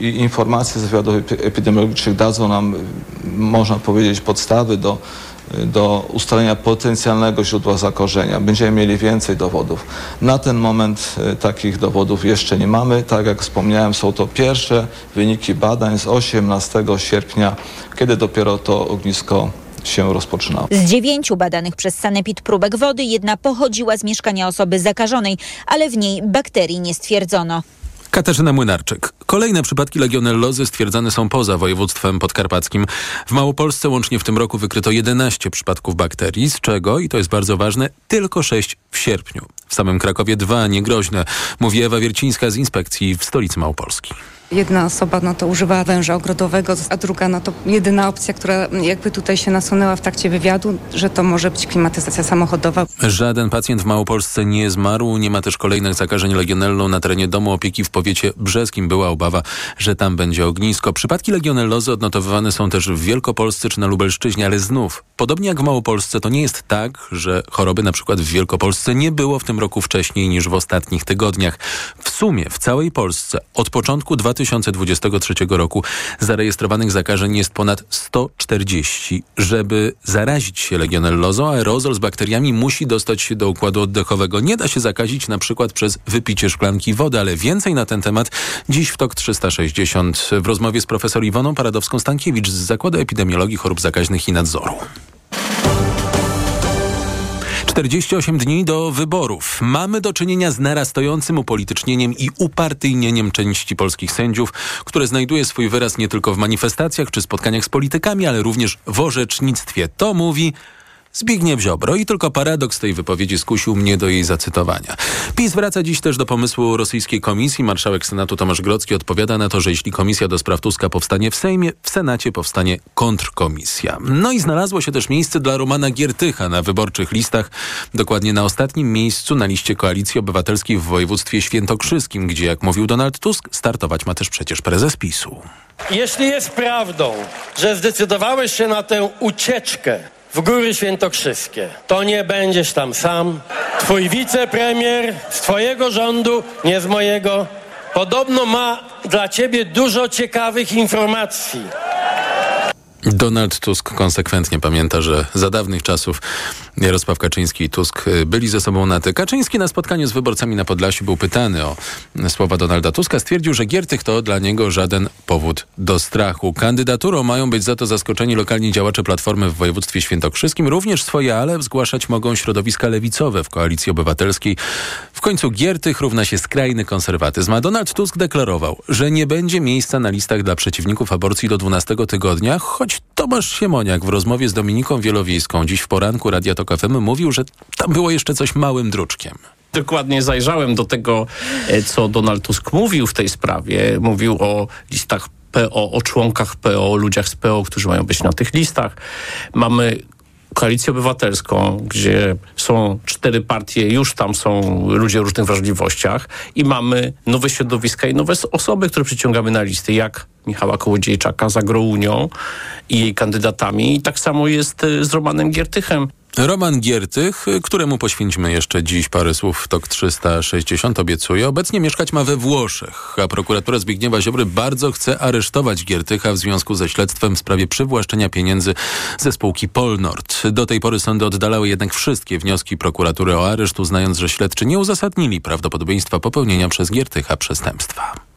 [0.00, 2.74] i informacje z wywiadów epidemiologicznych dadzą nam,
[3.24, 4.98] można powiedzieć, podstawy do,
[5.64, 8.40] do ustalenia potencjalnego źródła zakorzenia.
[8.40, 9.86] Będziemy mieli więcej dowodów.
[10.22, 13.02] Na ten moment e, takich dowodów jeszcze nie mamy.
[13.02, 17.56] Tak jak wspomniałem, są to pierwsze wyniki badań z 18 sierpnia,
[17.98, 19.50] kiedy dopiero to ognisko
[19.84, 20.68] się rozpoczynało.
[20.70, 25.36] Z dziewięciu badanych przez Sanepid próbek wody jedna pochodziła z mieszkania osoby zakażonej,
[25.66, 27.62] ale w niej bakterii nie stwierdzono.
[28.10, 29.12] Katarzyna Młynarczyk.
[29.26, 32.86] Kolejne przypadki legionellozy stwierdzane są poza województwem podkarpackim.
[33.26, 37.30] W Małopolsce łącznie w tym roku wykryto 11 przypadków bakterii, z czego, i to jest
[37.30, 39.46] bardzo ważne, tylko 6 w sierpniu.
[39.68, 41.24] W samym Krakowie dwa niegroźne,
[41.60, 44.14] mówi Ewa Wiercińska z inspekcji w stolicy Małopolski.
[44.52, 49.10] Jedna osoba no to używała węża ogrodowego, a druga no to jedyna opcja, która jakby
[49.10, 52.86] tutaj się nasunęła w trakcie wywiadu, że to może być klimatyzacja samochodowa.
[53.02, 57.52] Żaden pacjent w Małopolsce nie zmarł, nie ma też kolejnych zakażeń legionellą na terenie domu
[57.52, 58.88] opieki w powiecie brzeskim.
[58.88, 59.42] Była obawa,
[59.78, 60.92] że tam będzie ognisko.
[60.92, 65.64] Przypadki legionellozy odnotowywane są też w Wielkopolsce czy na Lubelszczyźnie, ale znów, podobnie jak w
[65.64, 69.58] Małopolsce, to nie jest tak, że choroby na przykład w Wielkopolsce nie było w tym
[69.58, 71.58] roku wcześniej niż w ostatnich tygodniach.
[72.02, 75.84] W sumie w całej Polsce od początku 2000 2023 roku
[76.20, 79.22] zarejestrowanych zakażeń jest ponad 140.
[79.36, 84.40] Żeby zarazić się legionellozą, aerozol z bakteriami musi dostać się do układu oddechowego.
[84.40, 88.30] Nie da się zakazić na przykład przez wypicie szklanki wody, ale więcej na ten temat
[88.68, 94.28] dziś w TOK 360 w rozmowie z profesor Iwoną Paradowską-Stankiewicz z Zakładu Epidemiologii Chorób Zakaźnych
[94.28, 94.74] i Nadzoru.
[97.78, 99.58] 48 dni do wyborów.
[99.62, 104.52] Mamy do czynienia z narastającym upolitycznieniem i upartyjnieniem części polskich sędziów,
[104.84, 109.00] które znajduje swój wyraz nie tylko w manifestacjach czy spotkaniach z politykami, ale również w
[109.00, 109.88] orzecznictwie.
[109.96, 110.52] To mówi
[111.18, 114.96] Zbigniew Ziobro i tylko paradoks tej wypowiedzi skusił mnie do jej zacytowania.
[115.36, 117.64] PiS wraca dziś też do pomysłu rosyjskiej komisji.
[117.64, 121.34] Marszałek Senatu Tomasz Grodzki odpowiada na to, że jeśli komisja do spraw Tuska powstanie w
[121.34, 123.98] Sejmie, w Senacie powstanie kontrkomisja.
[124.00, 127.50] No i znalazło się też miejsce dla Romana Giertycha na wyborczych listach,
[127.94, 133.18] dokładnie na ostatnim miejscu na liście Koalicji Obywatelskiej w województwie świętokrzyskim, gdzie jak mówił Donald
[133.18, 135.42] Tusk, startować ma też przecież prezes PiSu.
[135.90, 137.14] Jeśli jest prawdą,
[137.58, 141.68] że zdecydowałeś się na tę ucieczkę w Góry Świętokrzyskie.
[141.86, 143.40] To nie będziesz tam sam.
[143.80, 147.46] Twój wicepremier z twojego rządu, nie z mojego,
[147.94, 151.60] podobno ma dla ciebie dużo ciekawych informacji.
[153.02, 156.22] Donald Tusk konsekwentnie pamięta, że za dawnych czasów
[156.76, 159.12] Jarosław Kaczyński i Tusk y, byli ze sobą na ty.
[159.12, 161.76] Kaczyński na spotkaniu z wyborcami na Podlasiu był pytany o
[162.28, 163.20] słowa Donalda Tuska.
[163.20, 166.52] Stwierdził, że Giertych to dla niego żaden powód do strachu.
[166.52, 170.68] Kandydaturą mają być za to zaskoczeni lokalni działacze Platformy w województwie świętokrzyskim.
[170.68, 174.56] Również swoje ale zgłaszać mogą środowiska lewicowe w Koalicji Obywatelskiej.
[175.12, 177.52] W końcu Giertych równa się skrajny konserwatyzm.
[177.52, 181.96] A Donald Tusk deklarował, że nie będzie miejsca na listach dla przeciwników aborcji do 12
[182.08, 186.98] tygodnia, choć Tomasz Siemoniak w rozmowie z Dominiką Wielowiejską dziś w poranku Radia Tok FM
[186.98, 187.44] mówił, że
[187.76, 189.38] tam było jeszcze coś małym druczkiem
[189.72, 191.26] dokładnie zajrzałem do tego,
[191.68, 193.98] e, co Donald Tusk mówił w tej sprawie.
[194.00, 198.32] Mówił o listach PO, o członkach PO, o ludziach z PO, którzy mają być na
[198.32, 198.96] tych listach.
[199.54, 200.02] Mamy
[200.54, 204.50] koalicję obywatelską, gdzie są cztery partie, już tam są
[204.90, 209.92] ludzie o różnych wrażliwościach i mamy nowe środowiska i nowe osoby, które przyciągamy na listy,
[209.92, 212.28] jak Michała Kołodziejczaka z Agrounią
[212.88, 213.96] i jej kandydatami.
[213.96, 216.08] I tak samo jest e, z Romanem Giertychem.
[216.36, 221.48] Roman Giertych, któremu poświęcimy jeszcze dziś parę słów w TOK 360, obiecuje.
[221.48, 226.74] Obecnie mieszkać ma we Włoszech, a prokuratura Zbigniewa Ziobry bardzo chce aresztować Giertycha w związku
[226.74, 228.74] ze śledztwem w sprawie przywłaszczenia pieniędzy
[229.18, 230.48] ze spółki Polnord.
[230.48, 234.78] Do tej pory sądy oddalały jednak wszystkie wnioski prokuratury o areszt, uznając, że śledczy nie
[234.78, 238.27] uzasadnili prawdopodobieństwa popełnienia przez Giertycha przestępstwa.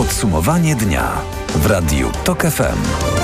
[0.00, 1.12] Podsumowanie dnia
[1.54, 3.19] w Radiu TOK FM.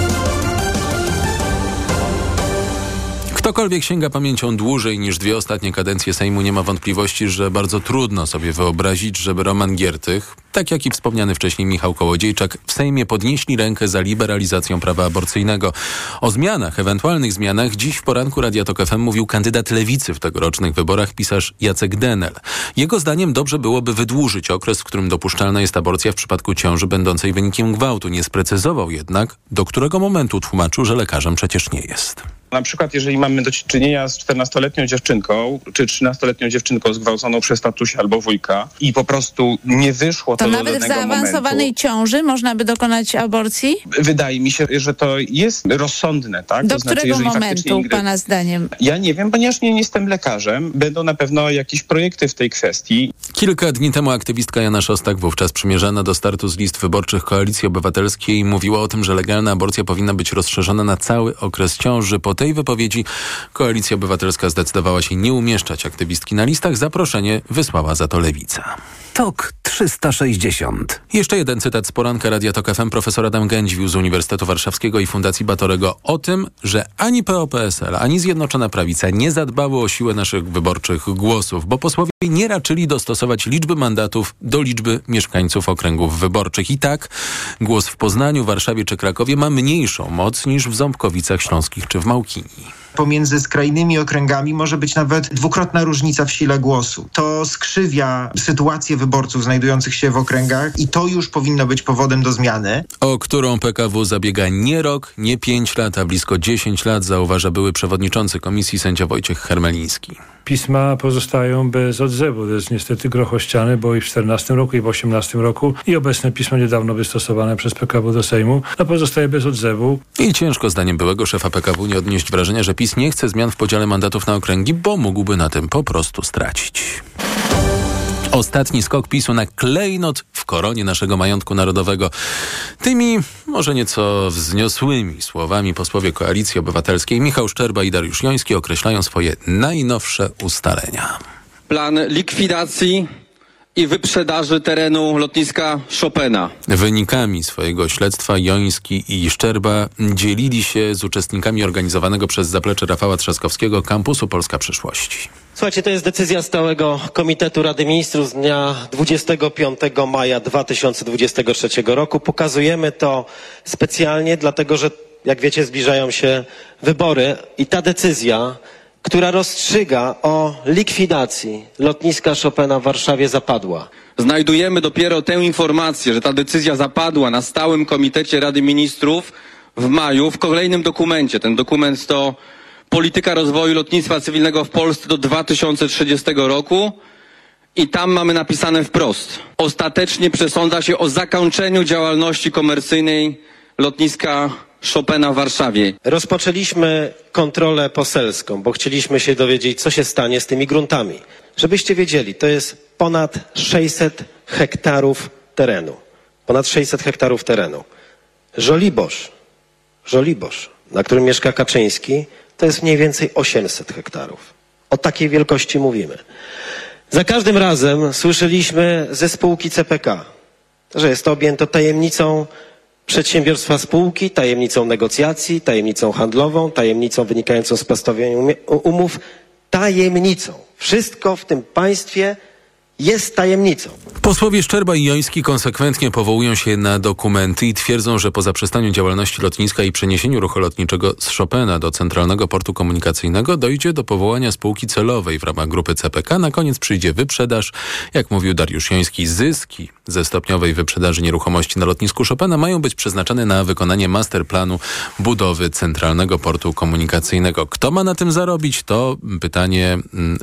[3.46, 8.26] Ktokolwiek sięga pamięcią dłużej niż dwie ostatnie kadencje Sejmu nie ma wątpliwości, że bardzo trudno
[8.26, 13.56] sobie wyobrazić, żeby Roman Giertych, tak jak i wspomniany wcześniej Michał Kołodziejczak, w Sejmie podnieśli
[13.56, 15.72] rękę za liberalizacją prawa aborcyjnego.
[16.20, 20.74] O zmianach, ewentualnych zmianach, dziś w poranku Radia Tok FM mówił kandydat lewicy w tegorocznych
[20.74, 22.34] wyborach, pisarz Jacek Denel.
[22.76, 27.32] Jego zdaniem dobrze byłoby wydłużyć okres, w którym dopuszczalna jest aborcja w przypadku ciąży będącej
[27.32, 28.08] wynikiem gwałtu.
[28.08, 32.22] Nie sprecyzował jednak, do którego momentu tłumaczył, że lekarzem przecież nie jest.
[32.56, 37.98] Na przykład, jeżeli mamy do czynienia z 14-letnią dziewczynką, czy 13-letnią dziewczynką zgwałconą przez tatusia
[37.98, 42.22] albo wujka i po prostu nie wyszło to, To do nawet w zaawansowanej momentu, ciąży
[42.22, 43.76] można by dokonać aborcji?
[43.98, 46.66] wydaje mi się, że to jest rozsądne, tak?
[46.66, 48.68] Do To znaczy, którego faktycznie momentu, pana zdaniem?
[48.80, 50.72] Ja nie wiem, ponieważ nie jestem lekarzem.
[50.74, 53.12] Będą na pewno jakieś projekty w tej kwestii.
[53.32, 58.44] Kilka dni temu aktywistka Jana Szostak, wówczas przymierzana do startu z list wyborczych Koalicji Obywatelskiej,
[58.44, 62.18] mówiła o tym, że legalna aborcja powinna być rozszerzona na cały okres ciąży.
[62.18, 63.04] Po tej wypowiedzi
[63.52, 66.76] Koalicja Obywatelska zdecydowała się nie umieszczać aktywistki na listach.
[66.76, 68.76] Zaproszenie wysłała za to Lewica.
[69.16, 71.00] TOK 360.
[71.12, 72.90] Jeszcze jeden cytat z poranka Radia Tok FM.
[72.90, 78.18] Profesor Adam Gędźwił z Uniwersytetu Warszawskiego i Fundacji Batorego o tym, że ani PO-PSL, ani
[78.18, 83.76] Zjednoczona Prawica nie zadbały o siłę naszych wyborczych głosów, bo posłowie nie raczyli dostosować liczby
[83.76, 86.70] mandatów do liczby mieszkańców okręgów wyborczych.
[86.70, 87.08] I tak
[87.60, 92.04] głos w Poznaniu, Warszawie czy Krakowie ma mniejszą moc niż w Ząbkowicach Śląskich czy w
[92.26, 92.85] 记忆。
[92.96, 97.08] Pomiędzy skrajnymi okręgami może być nawet dwukrotna różnica w sile głosu.
[97.12, 102.32] To skrzywia sytuację wyborców znajdujących się w okręgach i to już powinno być powodem do
[102.32, 102.84] zmiany.
[103.00, 107.72] o którą PKW zabiega nie rok, nie pięć lat, a blisko 10 lat, zauważa były
[107.72, 110.16] przewodniczący komisji sędzia Wojciech Hermeliński.
[110.44, 112.46] Pisma pozostają bez odzewu.
[112.46, 116.32] To jest niestety grochościane, bo i w 14 roku, i w 18 roku, i obecne
[116.32, 119.98] pismo niedawno wystosowane przez PKW do Sejmu, no pozostaje bez odzewu.
[120.18, 123.56] I ciężko zdaniem byłego szefa PKW nie odnieść wrażenia, że PiS nie chce zmian w
[123.56, 127.02] podziale mandatów na okręgi, bo mógłby na tym po prostu stracić.
[128.32, 132.10] Ostatni skok PiSu na klejnot w koronie naszego majątku narodowego.
[132.82, 139.36] Tymi może nieco wzniosłymi słowami posłowie Koalicji Obywatelskiej Michał Szczerba i Dariusz Joński określają swoje
[139.46, 141.18] najnowsze ustalenia.
[141.68, 143.08] plan likwidacji
[143.76, 146.50] i wyprzedaży terenu lotniska Chopina.
[146.68, 153.82] Wynikami swojego śledztwa Joński i Szczerba dzielili się z uczestnikami organizowanego przez zaplecze Rafała Trzaskowskiego
[153.82, 155.28] kampusu Polska Przyszłości.
[155.54, 162.20] Słuchajcie, to jest decyzja stałego Komitetu Rady Ministrów z dnia 25 maja 2023 roku.
[162.20, 163.26] Pokazujemy to
[163.64, 164.90] specjalnie, dlatego że,
[165.24, 166.44] jak wiecie, zbliżają się
[166.82, 168.56] wybory i ta decyzja,
[169.06, 173.88] która rozstrzyga o likwidacji lotniska Chopina w Warszawie zapadła.
[174.18, 179.32] Znajdujemy dopiero tę informację, że ta decyzja zapadła na stałym komitecie Rady Ministrów
[179.76, 181.40] w maju w kolejnym dokumencie.
[181.40, 182.34] Ten dokument to
[182.88, 186.92] polityka rozwoju lotnictwa cywilnego w Polsce do 2030 roku.
[187.76, 189.38] I tam mamy napisane wprost.
[189.58, 193.40] Ostatecznie przesądza się o zakończeniu działalności komercyjnej
[193.78, 194.50] lotniska
[194.92, 195.92] Chopina w Warszawie.
[196.04, 201.22] Rozpoczęliśmy kontrolę poselską, bo chcieliśmy się dowiedzieć, co się stanie z tymi gruntami.
[201.56, 205.96] Żebyście wiedzieli, to jest ponad 600 hektarów terenu.
[206.46, 207.84] Ponad 600 hektarów terenu.
[208.58, 209.32] Żoliborz,
[210.04, 212.24] Żoliborz, na którym mieszka Kaczyński,
[212.56, 214.54] to jest mniej więcej 800 hektarów.
[214.90, 216.18] O takiej wielkości mówimy.
[217.10, 220.24] Za każdym razem słyszeliśmy ze spółki CPK,
[220.94, 222.46] że jest to objęto tajemnicą
[223.06, 229.20] przedsiębiorstwa spółki, tajemnicą negocjacji, tajemnicą handlową, tajemnicą wynikającą z postawienia umów,
[229.70, 230.52] tajemnicą.
[230.76, 232.36] Wszystko w tym państwie
[232.98, 233.90] jest tajemnicą.
[234.22, 239.42] Posłowie Szczerba i Joński konsekwentnie powołują się na dokumenty i twierdzą, że po zaprzestaniu działalności
[239.42, 244.86] lotniska i przeniesieniu ruchu lotniczego z Chopina do Centralnego Portu Komunikacyjnego dojdzie do powołania spółki
[244.86, 246.38] celowej w ramach grupy CPK.
[246.38, 247.72] Na koniec przyjdzie wyprzedaż.
[248.14, 253.46] Jak mówił Dariusz Joński, zyski ze stopniowej wyprzedaży nieruchomości na lotnisku Chopina mają być przeznaczone
[253.46, 254.78] na wykonanie masterplanu
[255.18, 257.66] budowy Centralnego Portu Komunikacyjnego.
[257.66, 258.82] Kto ma na tym zarobić?
[258.82, 260.38] To pytanie mm,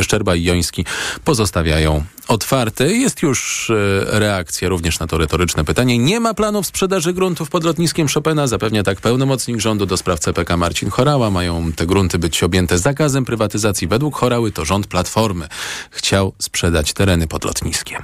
[0.00, 0.84] Szczerba i Joński
[1.24, 2.92] pozostawiają otwarte.
[2.92, 3.74] Jest już e,
[4.18, 5.98] reakcja również na to retoryczne pytanie.
[5.98, 10.56] Nie ma planów sprzedaży gruntów pod lotniskiem Chopina, zapewnia tak pełnomocnik rządu do spraw CPK
[10.56, 11.30] Marcin Chorała.
[11.30, 13.88] Mają te grunty być objęte zakazem prywatyzacji.
[13.88, 15.48] Według Chorały to rząd Platformy
[15.90, 18.02] chciał sprzedać tereny pod lotniskiem.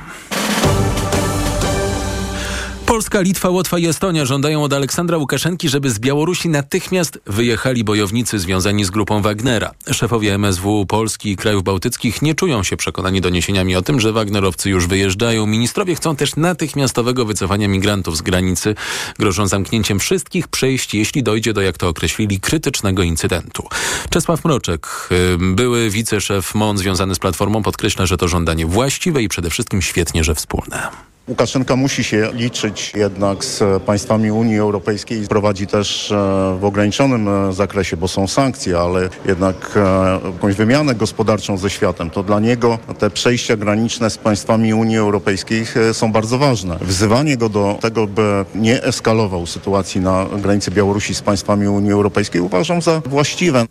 [3.03, 8.39] Polska, Litwa, Łotwa i Estonia żądają od Aleksandra Łukaszenki, żeby z Białorusi natychmiast wyjechali bojownicy
[8.39, 9.71] związani z grupą Wagnera.
[9.93, 14.71] Szefowie MSW Polski i krajów bałtyckich nie czują się przekonani doniesieniami o tym, że Wagnerowcy
[14.71, 15.47] już wyjeżdżają.
[15.47, 18.75] Ministrowie chcą też natychmiastowego wycofania migrantów z granicy.
[19.19, 23.69] Grożą zamknięciem wszystkich przejść, jeśli dojdzie do, jak to określili, krytycznego incydentu.
[24.11, 29.51] Czesław Mroczek, były wiceszef MON związany z Platformą, podkreśla, że to żądanie właściwe i przede
[29.51, 31.12] wszystkim świetnie, że wspólne.
[31.29, 35.29] Łukaszenka musi się liczyć jednak z państwami Unii Europejskiej.
[35.29, 36.15] Prowadzi też e,
[36.61, 42.11] w ograniczonym e, zakresie, bo są sankcje, ale jednak e, jakąś wymianę gospodarczą ze światem.
[42.11, 46.77] To dla niego te przejścia graniczne z państwami Unii Europejskiej są bardzo ważne.
[46.81, 52.41] Wzywanie go do tego, by nie eskalował sytuacji na granicy Białorusi z państwami Unii Europejskiej
[52.41, 53.67] uważam za właściwe.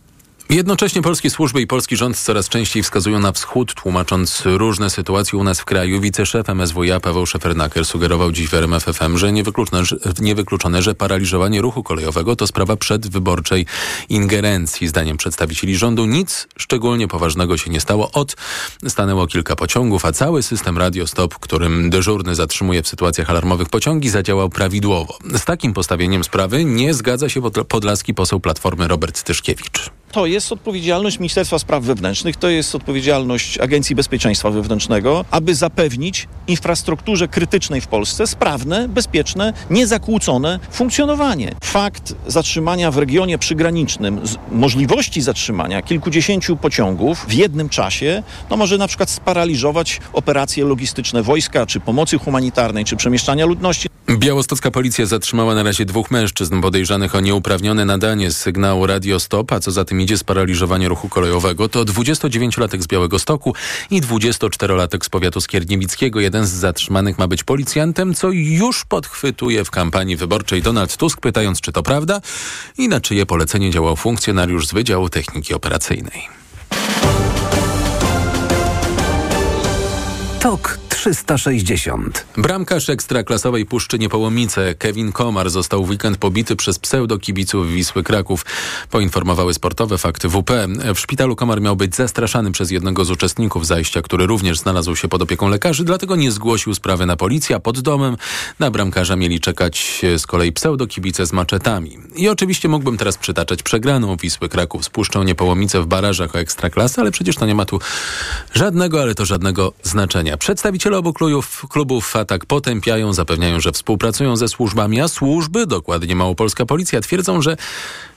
[0.51, 5.43] Jednocześnie polskie służby i polski rząd coraz częściej wskazują na wschód, tłumacząc różne sytuacje u
[5.43, 6.01] nas w kraju.
[6.01, 11.61] Wiceszef MSWiA Paweł Szefernaker sugerował dziś w RMF FM, że niewykluczone, że niewykluczone, że paraliżowanie
[11.61, 13.65] ruchu kolejowego to sprawa przedwyborczej
[14.09, 14.87] ingerencji.
[14.87, 18.11] Zdaniem przedstawicieli rządu nic szczególnie poważnego się nie stało.
[18.11, 18.35] Od
[18.87, 24.49] stanęło kilka pociągów, a cały system radiostop, którym dyżurny zatrzymuje w sytuacjach alarmowych pociągi, zadziałał
[24.49, 25.17] prawidłowo.
[25.35, 30.00] Z takim postawieniem sprawy nie zgadza się podlaski poseł Platformy Robert Tyszkiewicz.
[30.11, 37.27] To jest odpowiedzialność Ministerstwa Spraw Wewnętrznych, to jest odpowiedzialność Agencji Bezpieczeństwa Wewnętrznego, aby zapewnić infrastrukturze
[37.27, 41.55] krytycznej w Polsce sprawne, bezpieczne, niezakłócone funkcjonowanie.
[41.63, 48.87] Fakt zatrzymania w regionie przygranicznym, możliwości zatrzymania kilkudziesięciu pociągów w jednym czasie, no może na
[48.87, 53.89] przykład sparaliżować operacje logistyczne wojska, czy pomocy humanitarnej, czy przemieszczania ludności.
[54.17, 59.59] Białostocka policja zatrzymała na razie dwóch mężczyzn podejrzanych o nieuprawnione nadanie sygnału Radio Stop, a
[59.59, 61.69] co za tym idzie sparaliżowanie ruchu kolejowego.
[61.69, 63.55] To 29-latek z Białego Stoku
[63.91, 66.19] i 24-latek z powiatu skierniewickiego.
[66.19, 71.61] Jeden z zatrzymanych ma być policjantem, co już podchwytuje w kampanii wyborczej Donald Tusk, pytając,
[71.61, 72.21] czy to prawda
[72.77, 76.27] i na czyje polecenie działał funkcjonariusz z Wydziału Techniki Operacyjnej.
[80.39, 82.25] Tok 360.
[82.37, 88.45] Bramkarz ekstraklasowej Puszczy Niepołomice Kevin Komar został w weekend pobity przez pseudokibiców Wisły Kraków.
[88.89, 90.67] Poinformowały sportowe fakty WP.
[90.95, 95.07] W szpitalu Komar miał być zastraszany przez jednego z uczestników zajścia, który również znalazł się
[95.07, 98.17] pod opieką lekarzy, dlatego nie zgłosił sprawy na policję, a pod domem
[98.59, 101.97] na bramkarza mieli czekać z kolei pseudokibice z maczetami.
[102.15, 107.01] I oczywiście mógłbym teraz przytaczać przegraną Wisły Kraków z Puszczą Niepołomice w barażach o ekstraklasy,
[107.01, 107.79] ale przecież to nie ma tu
[108.53, 110.37] żadnego, ale to żadnego znaczenia.
[110.91, 116.65] Przedstawiciele obu klubów, klubów atak potępiają, zapewniają, że współpracują ze służbami, a służby, dokładnie Małopolska
[116.65, 117.57] Policja, twierdzą, że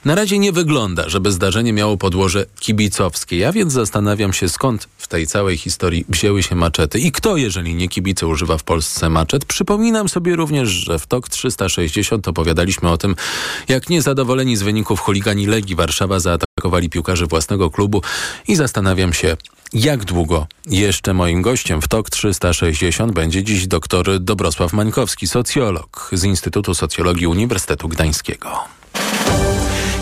[0.05, 3.37] na razie nie wygląda, żeby zdarzenie miało podłoże kibicowskie.
[3.37, 7.75] Ja więc zastanawiam się, skąd w tej całej historii wzięły się maczety i kto, jeżeli
[7.75, 9.45] nie kibice, używa w Polsce maczet.
[9.45, 13.15] Przypominam sobie również, że w TOK 360 opowiadaliśmy o tym,
[13.67, 18.01] jak niezadowoleni z wyników chuligani Legii Warszawa zaatakowali piłkarzy własnego klubu
[18.47, 19.37] i zastanawiam się,
[19.73, 22.64] jak długo jeszcze moim gościem w TOK 360
[23.11, 28.75] będzie dziś dr Dobrosław Mańkowski, socjolog z Instytutu Socjologii Uniwersytetu Gdańskiego.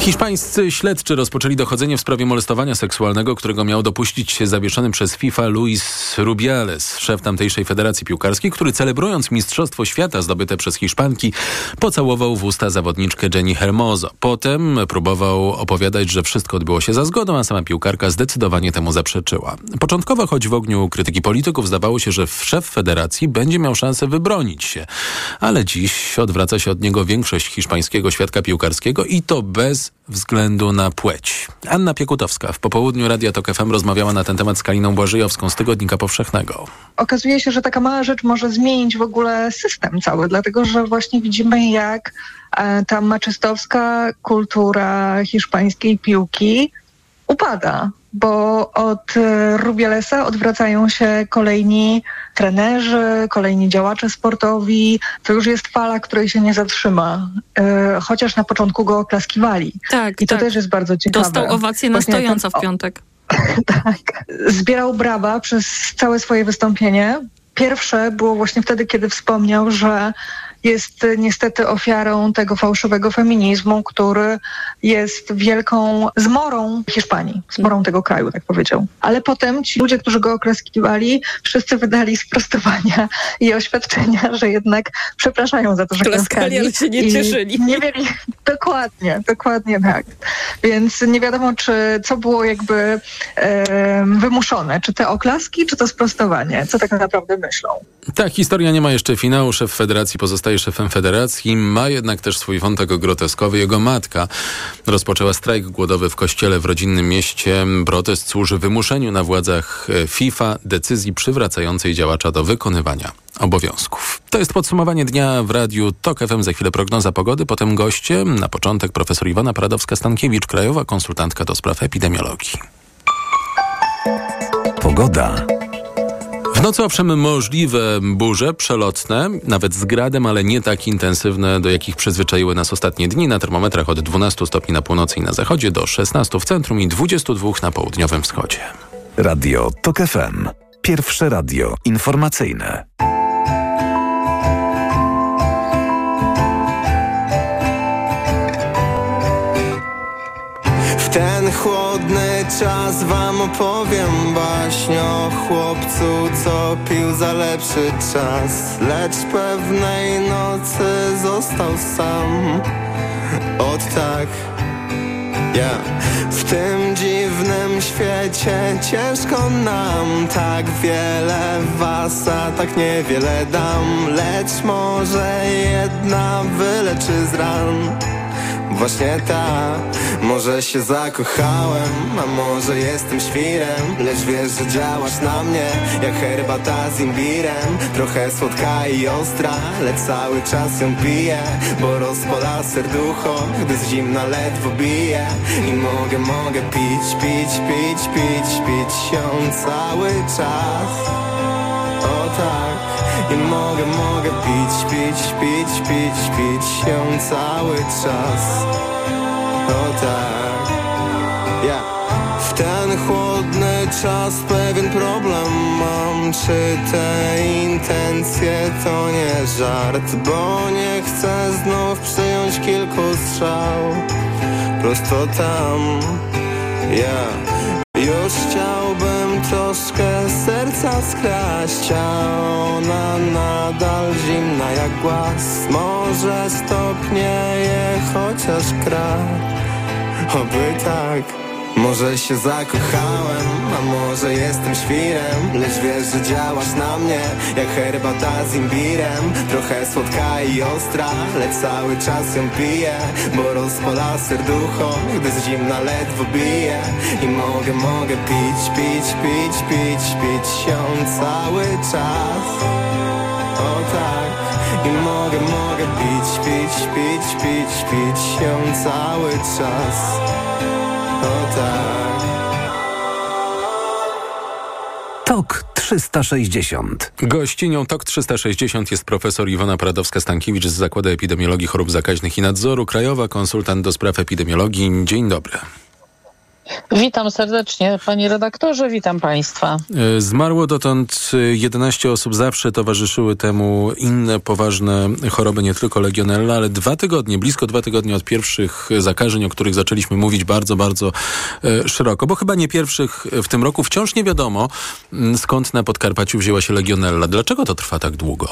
[0.04, 5.48] Hiszpańscy śledczy rozpoczęli dochodzenie w sprawie molestowania seksualnego, którego miał dopuścić się zawieszony przez FIFA
[5.48, 11.34] Luis Rubiales, szef tamtejszej federacji piłkarskiej, który celebrując Mistrzostwo Świata zdobyte przez Hiszpanki,
[11.80, 14.12] pocałował w usta zawodniczkę Jenny Hermoso.
[14.20, 19.56] Potem próbował opowiadać, że wszystko odbyło się za zgodą, a sama piłkarka zdecydowanie temu zaprzeczyła.
[19.80, 24.64] Początkowo, choć w ogniu krytyki polityków, zdawało się, że szef federacji będzie miał szansę wybronić
[24.64, 24.86] się.
[25.40, 30.92] Ale dziś odwraca się od niego większość hiszpańskiego świadka piłkarskiego i to bez względu na
[30.92, 31.48] płeć.
[31.70, 35.56] Anna Piekutowska w popołudniu Radia Tok FM rozmawiała na ten temat z Kaliną Błażyjowską z
[35.56, 36.68] Tygodnika Powszechnego.
[36.98, 41.22] Okazuje się, że taka mała rzecz może zmienić w ogóle system cały, dlatego że właśnie
[41.22, 42.14] widzimy, jak
[42.58, 46.72] e, ta maczystowska kultura hiszpańskiej piłki
[47.28, 52.04] upada bo od e, Rubielesa odwracają się kolejni
[52.34, 55.00] trenerzy, kolejni działacze sportowi.
[55.24, 57.30] To już jest fala, której się nie zatrzyma.
[57.60, 59.74] E, chociaż na początku go oklaskiwali.
[59.90, 60.44] Tak, I to tak.
[60.44, 61.24] też jest bardzo ciekawe.
[61.24, 63.02] Dostał owację na Właśnie stojąco ten- w piątek.
[63.84, 64.26] tak.
[64.48, 67.20] Zbierał brawa przez całe swoje wystąpienie.
[67.54, 70.14] Pierwsze było właśnie wtedy, kiedy wspomniał, że
[70.64, 74.40] jest niestety ofiarą tego fałszywego feminizmu, który
[74.84, 78.86] jest wielką zmorą Hiszpanii, zmorą tego kraju, tak powiedział.
[79.02, 85.76] Ale potem ci ludzie, którzy go oklaskiwali, wszyscy wydali sprostowania i oświadczenia, że jednak przepraszają
[85.76, 87.60] za to, że Klaskali, ale się nie cieszyli.
[87.60, 88.06] Nie mieli,
[88.46, 90.06] dokładnie, dokładnie tak.
[90.64, 93.00] Więc nie wiadomo, czy co było jakby
[93.36, 97.70] em, wymuszone, czy te oklaski, czy to sprostowanie, co tak naprawdę myślą.
[98.16, 99.54] Ta historia nie ma jeszcze finału.
[99.54, 101.56] Szef federacji pozostaje szefem federacji.
[101.56, 103.58] Ma jednak też swój wątek groteskowy.
[103.58, 104.28] Jego matka
[104.88, 107.66] rozpoczęła strajk głodowy w kościele w rodzinnym mieście.
[107.86, 114.22] Protest służy wymuszeniu na władzach e, FIFA decyzji przywracającej działacza do wykonywania obowiązków.
[114.30, 116.44] To jest podsumowanie dnia w radiu TOK FM.
[116.44, 118.26] Za chwilę prognoza pogody, potem goście.
[118.26, 122.60] Na początek profesor Iwona Paradowska-Stankiewicz, krajowa konsultantka do spraw epidemiologii.
[124.82, 125.46] Pogoda.
[126.56, 131.96] W nocy owszem możliwe burze przelotne, nawet z gradem, ale nie tak intensywne, do jakich
[131.96, 133.28] przyzwyczaiły nas ostatnie dni.
[133.28, 136.88] Na termometrach od 12 stopni na północy i na zachodzie do 16 w centrum i
[136.88, 138.60] 22 na południowym wschodzie.
[139.18, 140.50] Radio TOK FM.
[140.82, 142.86] Pierwsze radio informacyjne.
[152.60, 158.80] Czas wam opowiem baśń o chłopcu, co pił za lepszy czas.
[158.82, 162.62] Lecz pewnej nocy został sam.
[163.60, 164.28] Od tak
[165.56, 165.70] ja
[166.32, 170.28] W tym dziwnym świecie ciężko nam.
[170.34, 174.08] Tak wiele was, a tak niewiele dam.
[174.16, 178.00] Lecz może jedna wyleczy z ran.
[178.72, 179.76] Właśnie ta,
[180.24, 185.70] może się zakochałem, a może jestem świrem Lecz wiesz, że działasz na mnie,
[186.04, 187.78] jak herbata z imbirem.
[187.94, 191.40] Trochę słodka i ostra, lecz cały czas ją piję
[191.82, 195.28] Bo rozpala serducho, gdy z zimna ledwo bije.
[195.70, 200.92] I mogę, mogę pić, pić, pić, pić, pić ją cały czas.
[202.04, 202.84] O tak.
[203.32, 208.93] I mogę, mogę pić, pić, pić, pić, pić ją cały czas
[209.68, 210.72] O tak.
[211.68, 211.82] Ja.
[212.40, 216.34] W ten chłodny czas pewien problem mam.
[216.34, 220.16] Czy te intencje to nie żart?
[220.16, 223.82] Bo nie chcę znów przyjąć kilku strzał.
[224.82, 226.00] Prosto tam.
[226.92, 227.54] Ja.
[227.98, 232.38] Już chciałbym troszkę serca skraść A
[232.78, 235.68] ona nadal zimna jak głaz.
[235.70, 237.53] Może stopnieje
[238.46, 239.54] chociaż kraj
[240.42, 241.44] Oby tak.
[241.78, 243.48] Może się zakochałem,
[243.78, 245.60] a może jestem świrem.
[245.62, 247.20] Lecz wiesz, że działasz na mnie
[247.58, 249.34] jak herbata z imbirem.
[249.50, 251.10] Trochę słodka i ostra,
[251.40, 252.96] lecz cały czas ją piję.
[253.36, 256.82] Bo rozpala serducho, gdy z zimna ledwo bije.
[257.22, 260.84] I mogę, mogę pić, pić, pić, pić, pić ją
[261.20, 263.03] cały czas
[265.40, 270.20] mogę, mogę pić, pić, pić, pić, pić ją cały czas
[271.22, 271.94] O tak
[275.26, 277.12] TOK 360.
[277.22, 283.28] Gościnią TOK 360 jest profesor Iwona Pradowska-Stankiewicz z Zakładu Epidemiologii Chorób Zakaźnych i Nadzoru, krajowa
[283.28, 284.92] konsultant do spraw epidemiologii.
[285.04, 285.58] Dzień dobry.
[286.92, 289.78] Witam serdecznie, panie redaktorze, witam państwa.
[290.18, 296.70] E, Zmarło dotąd 11 osób, zawsze towarzyszyły temu inne poważne choroby, nie tylko legionella, ale
[296.70, 301.12] dwa tygodnie, blisko dwa tygodnie od pierwszych zakażeń, o których zaczęliśmy mówić bardzo, bardzo
[301.64, 303.84] e, szeroko, bo chyba nie pierwszych w tym roku.
[303.84, 304.68] Wciąż nie wiadomo,
[305.14, 307.28] m, skąd na Podkarpaciu wzięła się legionella.
[307.28, 308.48] Dlaczego to trwa tak długo?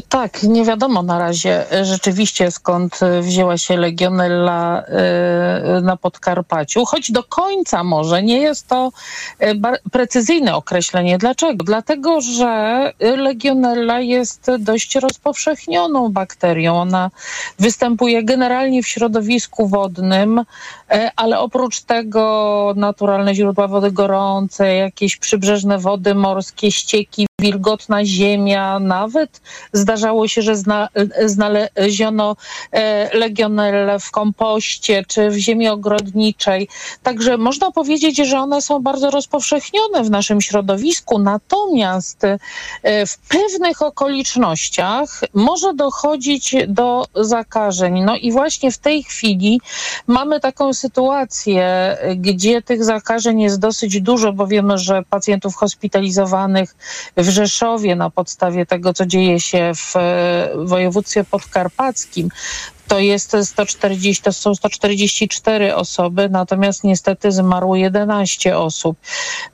[0.00, 6.84] Tak, nie wiadomo na razie e, rzeczywiście skąd e, wzięła się legionella e, na Podkarpaciu,
[6.84, 8.92] choć do końca może nie jest to
[9.92, 11.18] precyzyjne określenie.
[11.18, 11.64] Dlaczego?
[11.64, 16.76] Dlatego, że legionella jest dość rozpowszechnioną bakterią.
[16.76, 17.10] Ona
[17.58, 20.44] występuje generalnie w środowisku wodnym,
[21.16, 29.40] ale oprócz tego naturalne źródła wody gorącej, jakieś przybrzeżne wody morskie, ścieki, wilgotna ziemia, nawet
[29.72, 30.88] zdarzało się, że zna,
[31.24, 32.36] znaleziono
[32.72, 36.68] e, legionellę w kompoście czy w ziemi ogrodniczej.
[37.02, 42.38] Także można powiedzieć, że one są bardzo rozpowszechnione w naszym środowisku, natomiast e,
[43.06, 48.02] w pewnych okolicznościach może dochodzić do zakażeń.
[48.04, 49.60] No i właśnie w tej chwili
[50.06, 56.76] mamy taką sytuację, gdzie tych zakażeń jest dosyć dużo, bo wiemy, że pacjentów hospitalizowanych
[57.16, 62.28] w Rzeszowie na podstawie tego, co dzieje się w e, województwie podkarpackim,
[62.88, 68.96] to jest 140, to są 144 osoby, natomiast niestety zmarło 11 osób.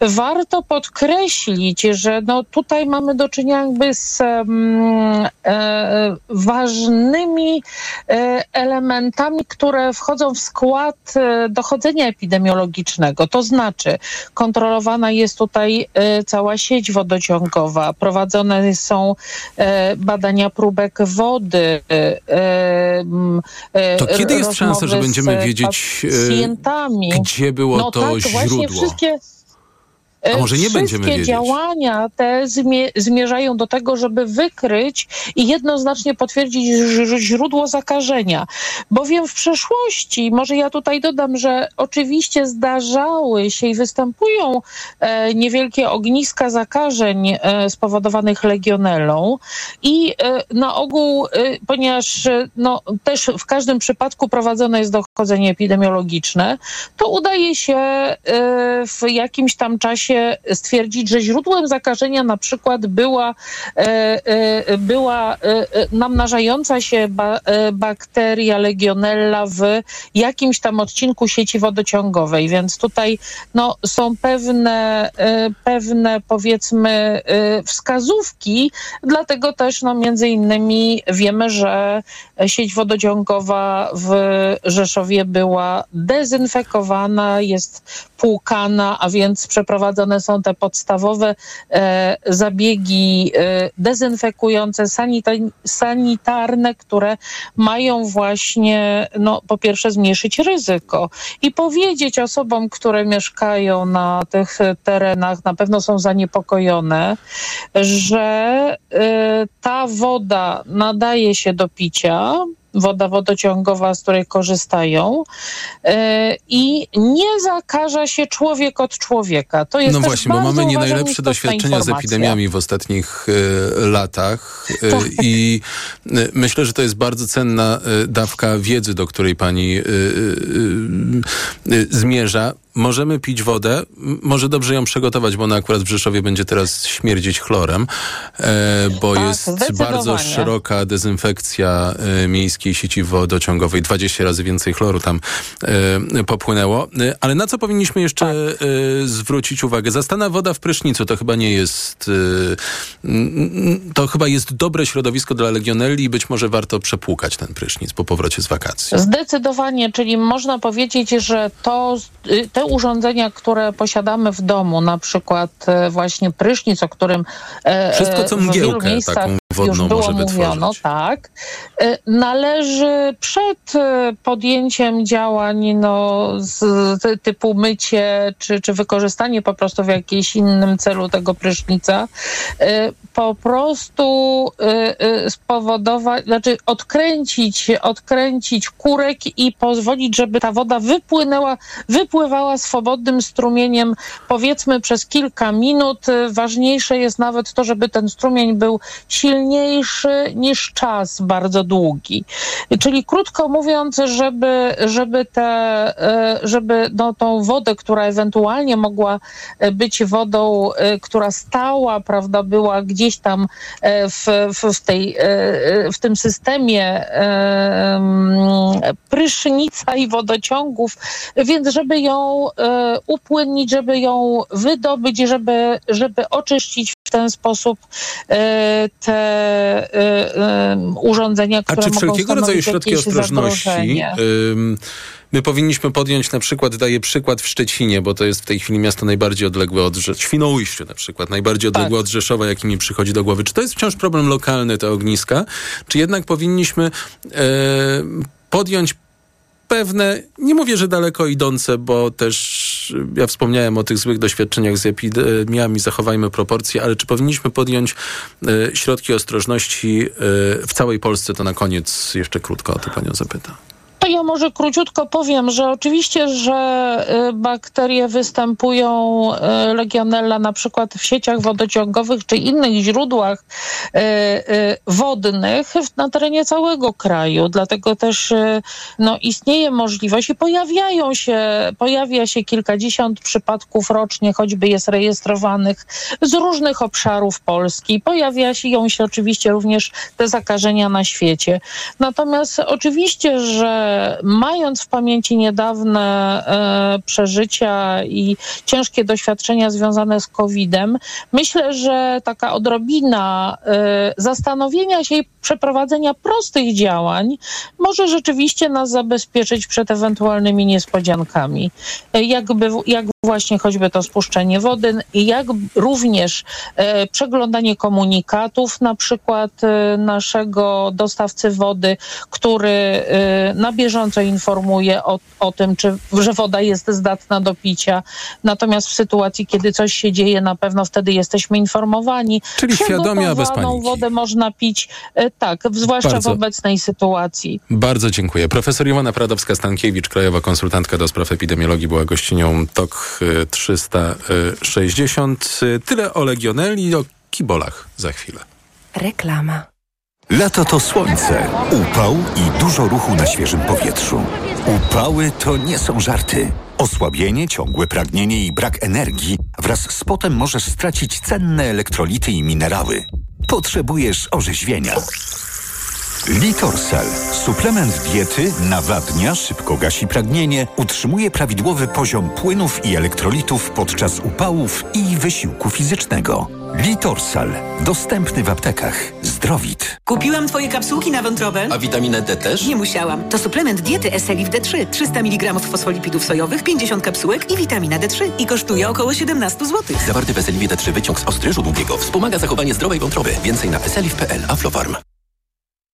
[0.01, 7.63] Warto podkreślić, że no tutaj mamy do czynienia jakby z um, e, ważnymi
[8.09, 13.27] e, elementami, które wchodzą w skład e, dochodzenia epidemiologicznego.
[13.27, 13.99] To znaczy
[14.35, 19.15] kontrolowana jest tutaj e, cała sieć wodociągowa, prowadzone są
[19.57, 23.05] e, badania próbek wody, e,
[23.99, 26.07] To kiedy jest szansa, że będziemy wiedzieć,
[27.13, 28.81] e, gdzie było no to tak, Właśnie źródło?
[28.81, 29.19] wszystkie,
[30.23, 31.27] A może nie Wszystkie będziemy wiedzieć?
[31.27, 36.65] działania te zmie- zmierzają do tego, żeby wykryć i jednoznacznie potwierdzić
[37.19, 38.47] źródło zakażenia.
[38.91, 44.63] Bowiem w przeszłości, może ja tutaj dodam, że oczywiście zdarzały się i występują
[45.01, 49.39] e, niewielkie ogniska zakażeń e, spowodowanych legionelą
[49.83, 51.31] i e, na ogół, e,
[51.67, 56.59] ponieważ e, no, też w każdym przypadku prowadzone jest dochodzenie epidemiologiczne,
[56.97, 58.17] to udaje się e,
[58.87, 60.10] w jakimś tam czasie
[60.55, 63.35] stwierdzić, że źródłem zakażenia na przykład była,
[63.77, 63.83] e,
[64.27, 67.41] e, była e, namnażająca się ba,
[67.73, 69.61] bakteria legionella w
[70.15, 73.19] jakimś tam odcinku sieci wodociągowej, więc tutaj
[73.55, 75.11] no, są pewne,
[75.65, 77.21] pewne powiedzmy
[77.67, 78.71] wskazówki,
[79.03, 82.03] dlatego też no, między innymi wiemy, że
[82.47, 84.11] sieć wodociągowa w
[84.65, 91.35] Rzeszowie była dezynfekowana, jest płukana, a więc przeprowadzone są te podstawowe
[91.71, 97.17] e, zabiegi e, dezynfekujące, sanita- sanitarne, które
[97.57, 101.11] mają właśnie, no, po pierwsze zmniejszyć ryzyko
[101.43, 107.17] i powiedzieć osobom, które mieszkają na tych terenach, na pewno są zaniepokojone,
[107.75, 108.29] że
[108.93, 115.25] e, ta woda nadaje się do picia, woda wodociągowa, z której korzystają
[115.85, 119.65] e, i nie zakaża się człowiek od człowieka.
[119.65, 121.97] To jest No właśnie, bo mamy nie najlepsze doświadczenia z informacja.
[121.99, 125.03] epidemiami w ostatnich e, latach e, Tak.
[125.23, 125.61] i
[126.33, 129.81] myślę, że to jest bardzo cenna dawka wiedzy, do której pani
[131.91, 132.55] zmierza.
[132.75, 133.83] Możemy pić wodę,
[134.23, 137.87] może dobrze ją przygotować, bo ona akurat w Rzeszowie będzie teraz śmierdzić chlorem,
[138.41, 143.83] e, bo Tak, jest bardzo szeroka dezynfekcja e, miejskiej sieci wodociągowej.
[143.83, 145.21] 20 razy więcej chloru tam
[146.15, 146.89] e, popłynęło.
[147.21, 148.69] Ale na co powinniśmy jeszcze Tak.
[149.09, 149.91] zwrócić uwagę?
[149.91, 152.11] Zastana woda w prysznicu to chyba nie jest...
[153.95, 158.05] To chyba jest dobre środowisko dla legionelli i być może warto przepłukać ten prysznic po
[158.05, 158.99] powrocie z wakacji.
[158.99, 161.97] Zdecydowanie, czyli można powiedzieć, że to,
[162.61, 167.25] te urządzenia, które posiadamy w domu, na przykład e, właśnie prysznic, o którym
[167.65, 171.31] e, Wszystko, co e, w wielu miejscach taką wodną już było mówiono, tak,
[171.81, 173.73] e, należy przed
[174.23, 176.63] podjęciem działań no, z,
[177.23, 182.09] typu mycie czy, czy wykorzystanie po prostu w jakimś innym celu tego prysznica,
[183.21, 184.05] po prostu
[184.61, 191.57] e, e, spowodować, znaczy odkręcić, odkręcić kurek i pozwolić, żeby ta woda wypłynęła,
[191.89, 193.95] wypływała swobodnym strumieniem,
[194.29, 196.07] powiedzmy przez kilka minut.
[196.31, 202.25] Ważniejsze jest nawet to, żeby ten strumień był silniejszy niż czas bardzo długi.
[202.81, 209.21] Czyli krótko mówiąc, żeby, żeby, te, e, żeby no, tą wodę, która ewentualnie mogła
[209.73, 213.47] być wodą, która stała, prawda, była gdzieś tam
[213.83, 217.07] e, w, w, w, tej, e, e, w tym systemie
[219.11, 220.97] prysznica i wodociągów,
[221.37, 222.49] więc żeby ją
[223.07, 227.79] upłynnić, żeby ją wydobyć, żeby, żeby oczyścić w ten sposób
[228.29, 234.03] e, te e, e, urządzenia, A które czy mogą wszelkiego rodzaju środki ostrożności
[235.33, 238.79] my powinniśmy podjąć na przykład, daję przykład w Szczecinie, bo to jest w tej chwili
[238.79, 242.01] miasto najbardziej odległe od Rzeszowa, Świnoujściu na przykład, najbardziej odległe Tak.
[242.01, 243.45] od Rzeszowa, jaki mi przychodzi do głowy.
[243.45, 245.45] Czy to jest wciąż problem lokalny, te ogniska,
[245.89, 246.91] czy jednak powinniśmy e,
[248.51, 248.95] podjąć
[249.69, 252.70] pewne, nie mówię, że daleko idące, bo też
[253.17, 257.95] ja wspomniałem o tych złych doświadczeniach z epidemiami, zachowajmy proporcje, ale czy powinniśmy podjąć
[258.47, 261.35] e, środki ostrożności e, w całej Polsce?
[261.35, 263.70] To na koniec jeszcze krótko o to panią zapytam.
[264.11, 271.05] Ja może króciutko powiem, że oczywiście, że y, bakterie występują, y, legionella na przykład w
[271.05, 273.45] sieciach wodociągowych czy innych źródłach
[273.97, 274.01] y,
[274.87, 277.49] wodnych na terenie całego kraju.
[277.49, 278.35] Dlatego też
[278.99, 281.39] no, istnieje możliwość i pojawiają się,
[281.79, 285.87] pojawia się kilkadziesiąt przypadków rocznie, choćby jest rejestrowanych
[286.23, 288.01] z różnych obszarów Polski.
[288.01, 291.61] Pojawiają się oczywiście również te zakażenia na świecie.
[291.99, 296.01] Natomiast oczywiście, że mając w pamięci niedawne
[296.47, 298.37] e, przeżycia i
[298.67, 300.99] ciężkie doświadczenia związane z COVID-em,
[301.33, 307.39] myślę, że taka odrobina e, zastanowienia się i przeprowadzenia prostych działań
[307.79, 311.71] może rzeczywiście nas zabezpieczyć przed ewentualnymi niespodziankami.
[312.13, 316.45] E, Jakby, jak właśnie choćby to spuszczenie wody, jak również
[316.77, 321.97] e, przeglądanie komunikatów, na przykład e, naszego dostawcy wody,
[322.31, 328.03] który e, na bieżąco informuje o, o tym, czy, że woda jest zdatna do picia.
[328.45, 332.43] Natomiast w sytuacji, kiedy coś się dzieje, na pewno wtedy jesteśmy informowani.
[332.57, 333.83] Czyli świadomie, a bez paniki.
[333.83, 336.31] wodę można pić, e, tak, zwłaszcza Bardzo.
[336.31, 337.61] w obecnej sytuacji.
[337.71, 338.49] Bardzo dziękuję.
[338.49, 343.10] Profesor Iwona Pradowska-Stankiewicz, krajowa konsultantka do spraw epidemiologii, była gościnią TOK
[343.51, 345.61] 360.
[345.63, 348.41] Y, Tyle o legioneli i o kibolach za chwilę.
[348.95, 349.67] Reklama.
[350.31, 354.23] Lato to słońce, upał i dużo ruchu na świeżym powietrzu.
[354.67, 356.53] Upały to nie są żarty.
[356.79, 363.05] Osłabienie, ciągłe pragnienie i brak energii wraz z potem możesz stracić cenne elektrolity i minerały.
[363.49, 364.95] Potrzebujesz orzeźwienia.
[366.29, 367.07] Litorsal.
[367.33, 375.17] Suplement diety nawadnia, szybko gasi pragnienie, utrzymuje prawidłowy poziom płynów i elektrolitów podczas upałów i
[375.17, 376.49] wysiłku fizycznego.
[376.75, 377.53] Litorsal.
[377.81, 379.13] Dostępny w aptekach.
[379.23, 379.97] Zdrowit.
[380.05, 381.69] Kupiłam twoje kapsułki na wątrobę.
[381.71, 382.67] A witaminę D też?
[382.67, 383.29] Nie musiałam.
[383.29, 384.87] To suplement diety Eselif D3.
[384.91, 388.31] 300 mg fosfolipidów sojowych, 50 kapsułek i witamina D3.
[388.39, 389.97] I kosztuje około 17 zł.
[390.07, 393.31] Zawarty w Eseliwie D3 wyciąg z ostryżu długiego wspomaga zachowanie zdrowej wątroby.
[393.45, 394.45] Więcej na eselif.pl.
[394.49, 394.97] Aflofarm.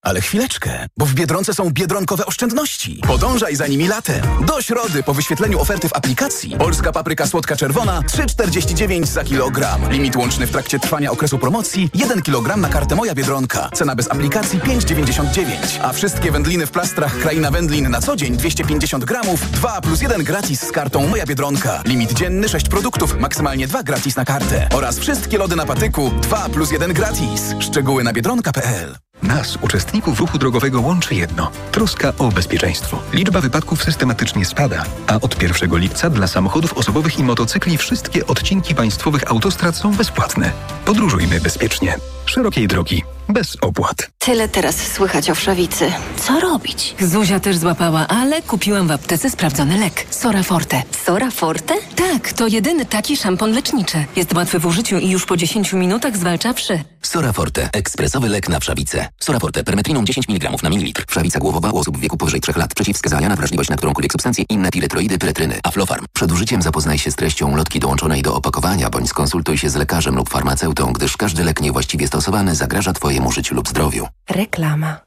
[0.07, 3.01] Ale chwileczkę, bo w Biedronce są biedronkowe oszczędności.
[3.07, 4.23] Podążaj za nimi latem.
[4.47, 6.57] Do środy po wyświetleniu oferty w aplikacji.
[6.59, 9.90] Polska papryka słodka czerwona 3,49 za kilogram.
[9.90, 13.71] Limit łączny w trakcie trwania okresu promocji 1 kg na kartę Moja Biedronka.
[13.75, 15.79] Cena bez aplikacji 5,99.
[15.83, 20.25] A wszystkie wędliny w plastrach Kraina Wędlin na co dzień 250 gramów 2 plus 1
[20.25, 21.83] gratis z kartą Moja Biedronka.
[21.85, 24.69] Limit dzienny 6 produktów, maksymalnie 2 gratis na kartę.
[24.75, 27.55] Oraz wszystkie lody na patyku 2 plus 1 gratis.
[27.61, 29.06] Szczegóły na biedronka.pl.
[29.22, 32.98] Nas, uczestników ruchu drogowego, łączy jedno troska o bezpieczeństwo.
[33.12, 38.74] Liczba wypadków systematycznie spada, a od 1 lipca dla samochodów osobowych i motocykli wszystkie odcinki
[38.74, 40.52] państwowych autostrad są bezpłatne.
[40.85, 41.96] Podróżujmy bezpiecznie.
[42.26, 44.11] Szerokiej drogi, bez opłat.
[44.18, 45.92] Tyle teraz słychać o wszawicy.
[46.16, 46.94] Co robić?
[47.00, 50.07] Zuzia też złapała, ale kupiłam w aptece sprawdzony lek.
[50.11, 50.83] Sora Forte.
[51.05, 51.74] Sora Forte?
[51.96, 54.05] Tak, to jedyny taki szampon leczniczy.
[54.16, 56.85] Jest łatwy w użyciu i już po 10 minutach zwalcza wszy.
[57.07, 57.69] Sora Forte.
[57.73, 59.09] Ekspresowy lek na wszawicę.
[59.21, 59.64] Sora Forte.
[59.64, 61.05] Permetriną 10 mg na mililitr.
[61.09, 62.75] Wszawica głowowa u osób w wieku powyżej 3 lat.
[62.75, 64.45] Przeciwwskazania na wrażliwość na którąkolwiek substancję.
[64.49, 65.61] Inne piretroidy, pyretryny.
[65.62, 66.05] Aflofarm.
[66.12, 70.16] Przed użyciem zapoznaj się z treścią lotki dołączonej do opakowania, bądź skonsultuj się z lekarzem
[70.16, 74.09] lub farmaceutą, gdyż każdy lek niewłaściwie stosowany zagraża Twojemu życiu lub zdrowiu.
[74.31, 75.01] Reklama.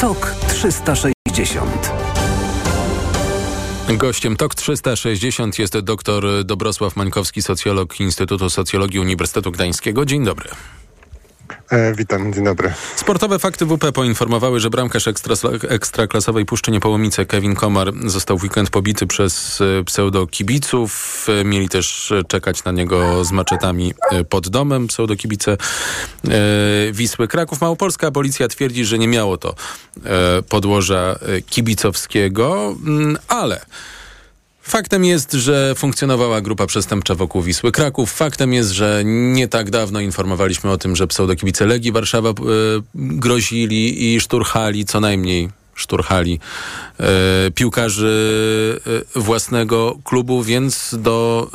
[0.00, 2.09] TOK 360.
[3.98, 10.04] Gościem TOK 360 jest dr Dobrosław Mańkowski, socjolog Instytutu Socjologii Uniwersytetu Gdańskiego.
[10.04, 10.50] Dzień dobry.
[11.70, 12.72] E, witam, dzień dobry.
[12.96, 15.34] Sportowe fakty WP poinformowały, że bramkarz ekstra,
[15.68, 21.26] ekstraklasowej Puszczy Niepołomice Kevin Komar został w weekend pobity przez e, pseudokibiców.
[21.40, 23.94] E, Mieli też czekać na niego z maczetami
[24.28, 25.58] pod domem pseudokibice e,
[26.92, 27.60] Wisły Kraków.
[27.60, 29.54] Małopolska policja twierdzi, że nie miało to
[30.48, 33.60] podłoża kibicowskiego, mm, ale...
[34.70, 38.12] Faktem jest, że funkcjonowała grupa przestępcza wokół Wisły Kraków.
[38.12, 42.34] Faktem jest, że nie tak dawno informowaliśmy o tym, że pseudokibice Legii Warszawa e,
[42.94, 46.40] grozili i szturchali, co najmniej szturchali
[47.00, 48.80] e, piłkarzy
[49.16, 51.50] e, własnego klubu, więc do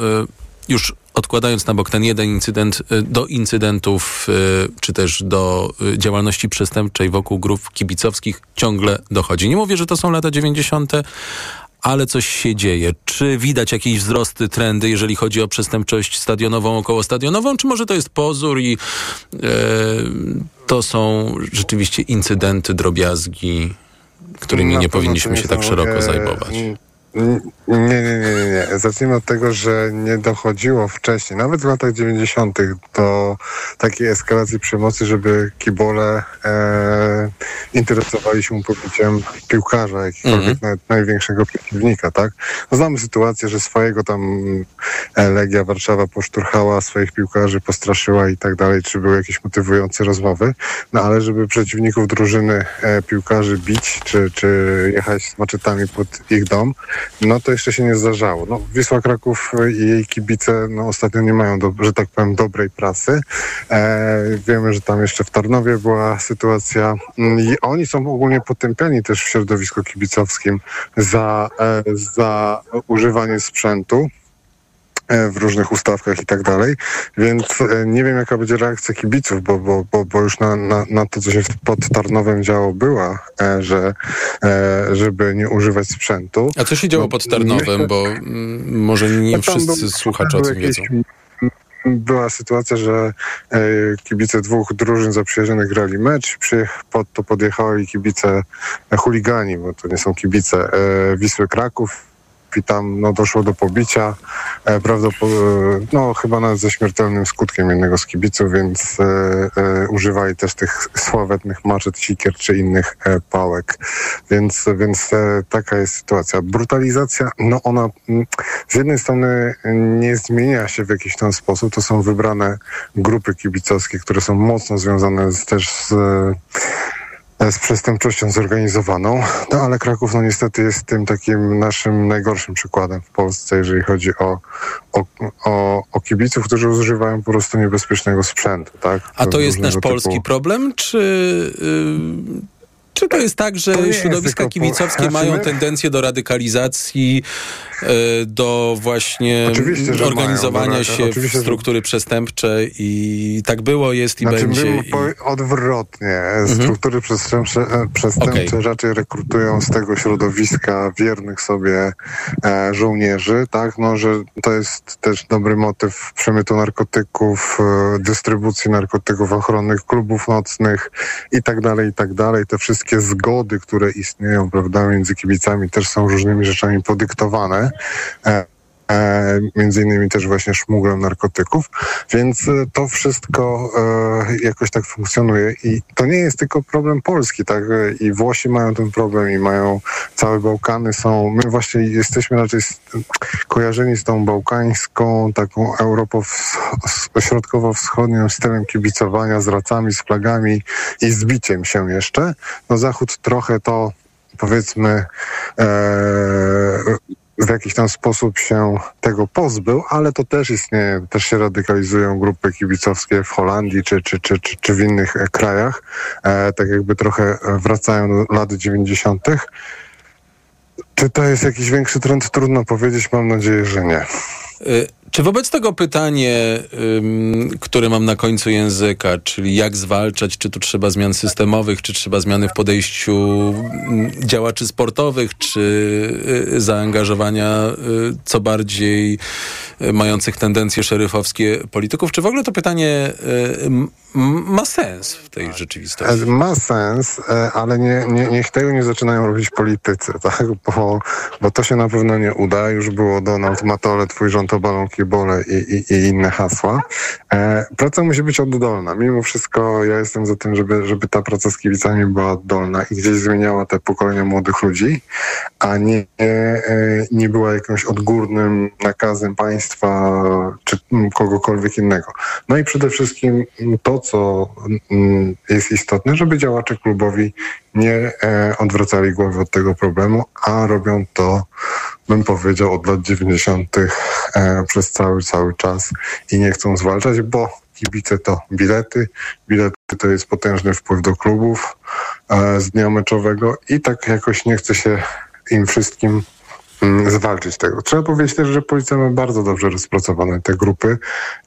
[0.69, 4.28] już odkładając na bok ten jeden incydent, do incydentów
[4.82, 9.49] czy też do działalności przestępczej wokół grup kibicowskich ciągle dochodzi.
[9.49, 10.91] Nie mówię, że to są lata 90.,
[11.86, 12.91] ale coś się dzieje.
[13.06, 18.10] Czy widać jakieś wzrosty, trendy, jeżeli chodzi o przestępczość stadionową, okołostadionową, czy może to jest
[18.10, 18.78] pozór i
[19.34, 19.38] e,
[20.67, 23.74] to są rzeczywiście incydenty, drobiazgi,
[24.39, 26.56] którymi nie powinniśmy się tak szeroko e, zajmować?
[27.15, 28.80] Nie, nie, nie, nie, nie.
[28.80, 32.60] Zacznijmy od tego, że nie dochodziło wcześniej, nawet w latach 90.
[32.93, 33.38] do
[33.78, 37.30] takiej eskalacji przemocy, żeby kibole e,
[37.73, 42.32] interesowali się pobiciem piłkarza, jakiegokolwiek nawet największego przeciwnika, tak?
[42.71, 44.43] No, znamy sytuację, że swojego tam
[45.15, 50.54] e, Legia Warszawa poszturchała swoich piłkarzy, postraszyła i tak dalej, czy były jakieś motywujące rozmowy,
[50.93, 56.43] no ale żeby przeciwników drużyny e, piłkarzy bić, czy, czy jechać z maczetami pod ich
[56.43, 56.73] dom,
[57.22, 58.46] no to jeszcze się nie zdarzało.
[58.50, 62.70] No, Wisła Kraków i jej kibice no, ostatnio nie mają, do, że tak powiem, dobrej
[62.70, 63.22] prasy.
[63.72, 69.04] E, wiemy, że tam jeszcze w Tarnowie była sytuacja mm, i oni są ogólnie potępiani
[69.04, 70.60] też w środowisku kibicowskim
[70.98, 74.08] za, e, za używanie sprzętu.
[75.08, 76.76] E, w różnych ustawkach i tak dalej,
[77.18, 80.86] więc e, nie wiem jaka będzie reakcja kibiców, bo, bo, bo, bo już na, na,
[80.89, 83.94] na to, co się pod Tarnowem działo była, e, że
[84.91, 86.52] żeby nie używać sprzętu.
[86.58, 90.84] A co się działo pod Tarnowem, bo mm, może nie wszyscy słuchacze o tym wiedzą.
[91.86, 93.13] była sytuacja, że
[93.52, 93.60] e,
[94.04, 96.38] kibice dwóch drużyn zaprzyjaźnionych grali mecz,
[96.91, 98.44] pod to podjechali kibice
[98.98, 102.14] chuligani, bo to nie są kibice e, Wisły Kraków
[102.58, 104.15] i tam no, doszło do pobicia,
[104.65, 110.36] e, prawdopodobnie, no chyba nawet ze śmiertelnym skutkiem jednego z kibiców, więc e, e, używali
[110.36, 113.78] też tych sławetnych maczet, sikier czy innych e, pałek.
[114.32, 116.41] Więc, więc e, taka jest sytuacja.
[116.41, 118.26] Brutalizacja, no ona m,
[118.68, 122.58] z jednej strony nie zmienia się w jakiś ten sposób, to są wybrane
[122.96, 125.94] grupy kibicowskie, które są mocno związane z, też z
[127.52, 129.24] z przestępczością zorganizowaną.
[129.52, 134.12] No ale Kraków no niestety jest tym takim naszym najgorszym przykładem w Polsce, jeżeli chodzi
[134.19, 134.39] o,
[134.93, 135.04] o,
[135.45, 138.71] o, o kibiców, którzy używają po prostu niebezpiecznego sprzętu.
[138.82, 139.02] Tak?
[139.15, 139.89] A to jest nasz typu...
[139.89, 142.45] polski problem, czy...
[142.96, 147.24] Czy to jest tak, że środowiska kibicowskie mają tendencję do radykalizacji,
[147.82, 147.88] e,
[148.26, 149.52] do właśnie
[150.06, 151.82] organizowania mają, się w struktury że...
[151.82, 154.76] przestępcze i tak było, jest i znaczy, będzie.
[154.76, 154.92] I...
[155.26, 156.22] Odwrotnie.
[156.22, 156.48] Mhm.
[156.48, 158.62] Struktury przestępcze, e, przestępcze okay.
[158.62, 161.92] raczej rekrutują z tego środowiska wiernych sobie
[162.46, 163.78] e, żołnierzy, tak?
[163.78, 167.58] No, że to jest też dobry motyw przemytu narkotyków,
[168.00, 170.92] dystrybucji narkotyków ochronnych, klubów nocnych
[171.32, 172.46] i tak dalej, i tak dalej.
[172.46, 177.71] Te wszystkie wszystkie zgody, które istnieją prawda, między kibicami też są różnymi rzeczami podyktowane.
[178.91, 181.69] E, między innymi też właśnie szmuglem narkotyków,
[182.12, 187.45] więc e, to wszystko e, jakoś tak funkcjonuje i to nie jest tylko problem Polski,
[187.45, 187.63] tak,
[188.00, 189.82] i Włosi mają ten problem i mają,
[190.15, 192.60] całe Bałkany są, my właśnie jesteśmy raczej
[193.48, 196.21] kojarzeni z tą bałkańską, taką Europą
[197.19, 200.62] środkowo-wschodnią stylem kibicowania z racami, z flagami
[201.02, 202.34] i z biciem się jeszcze.
[202.69, 203.91] No Zachód trochę to
[204.38, 205.06] powiedzmy
[205.60, 205.65] e,
[207.38, 212.52] w jakiś tam sposób się tego pozbył, ale to też istnieje, też się radykalizują grupy
[212.54, 215.84] kibicowskie w Holandii czy, czy, czy, czy, czy w innych krajach,
[216.24, 219.21] e, tak jakby trochę wracają do lat 90.
[220.95, 222.32] Czy to jest jakiś większy trend?
[222.32, 224.06] Trudno powiedzieć, mam nadzieję, że nie.
[225.15, 226.60] Y, czy wobec tego pytanie,
[227.60, 232.19] które mam na końcu języka, czyli jak zwalczać, czy tu trzeba zmian systemowych, czy trzeba
[232.19, 233.54] zmiany w podejściu
[234.19, 235.60] działaczy sportowych, czy
[236.54, 237.62] y, zaangażowania
[238.12, 239.19] y, co bardziej
[239.93, 243.13] mających tendencje szeryfowskie polityków, czy w ogóle to pytanie
[244.15, 246.23] ma sens w tej rzeczywistości?
[246.23, 250.43] E, ma sens, e, ale nie, nie, niech tego nie zaczynają robić politycy, tak?
[250.65, 250.99] Bo,
[251.41, 252.69] bo to się na pewno nie uda.
[252.69, 254.60] Już było Donald Matole, twój rząd to
[255.06, 256.82] bole i, i, i inne hasła.
[257.34, 258.96] E, praca musi być oddolna.
[258.96, 262.96] Mimo wszystko ja jestem za tym, żeby, żeby ta praca z kibicami była oddolna i
[262.96, 265.02] gdzieś zmieniała te pokolenia młodych ludzi,
[265.60, 266.62] a nie, e,
[267.12, 270.24] nie była jakimś odgórnym nakazem państwa
[270.63, 270.78] czy
[271.13, 272.12] kogokolwiek innego.
[272.50, 273.44] No i przede wszystkim
[273.84, 274.50] to, co
[274.91, 277.34] mm, jest istotne, żeby działacze klubowi
[277.76, 281.46] nie e, odwracali głowy od tego problemu, a robią to,
[282.10, 283.78] bym powiedział, od lat 90.
[284.36, 285.90] E, przez cały, cały czas
[286.32, 289.10] i nie chcą zwalczać, bo kibice to bilety,
[289.50, 291.78] bilety to jest potężny wpływ do klubów
[292.30, 295.04] e, z dnia meczowego i tak jakoś nie chce się
[295.52, 296.22] im wszystkim
[297.08, 297.82] zwalczyć tego.
[297.82, 300.98] Trzeba powiedzieć też, że policja ma bardzo dobrze rozpracowane te grupy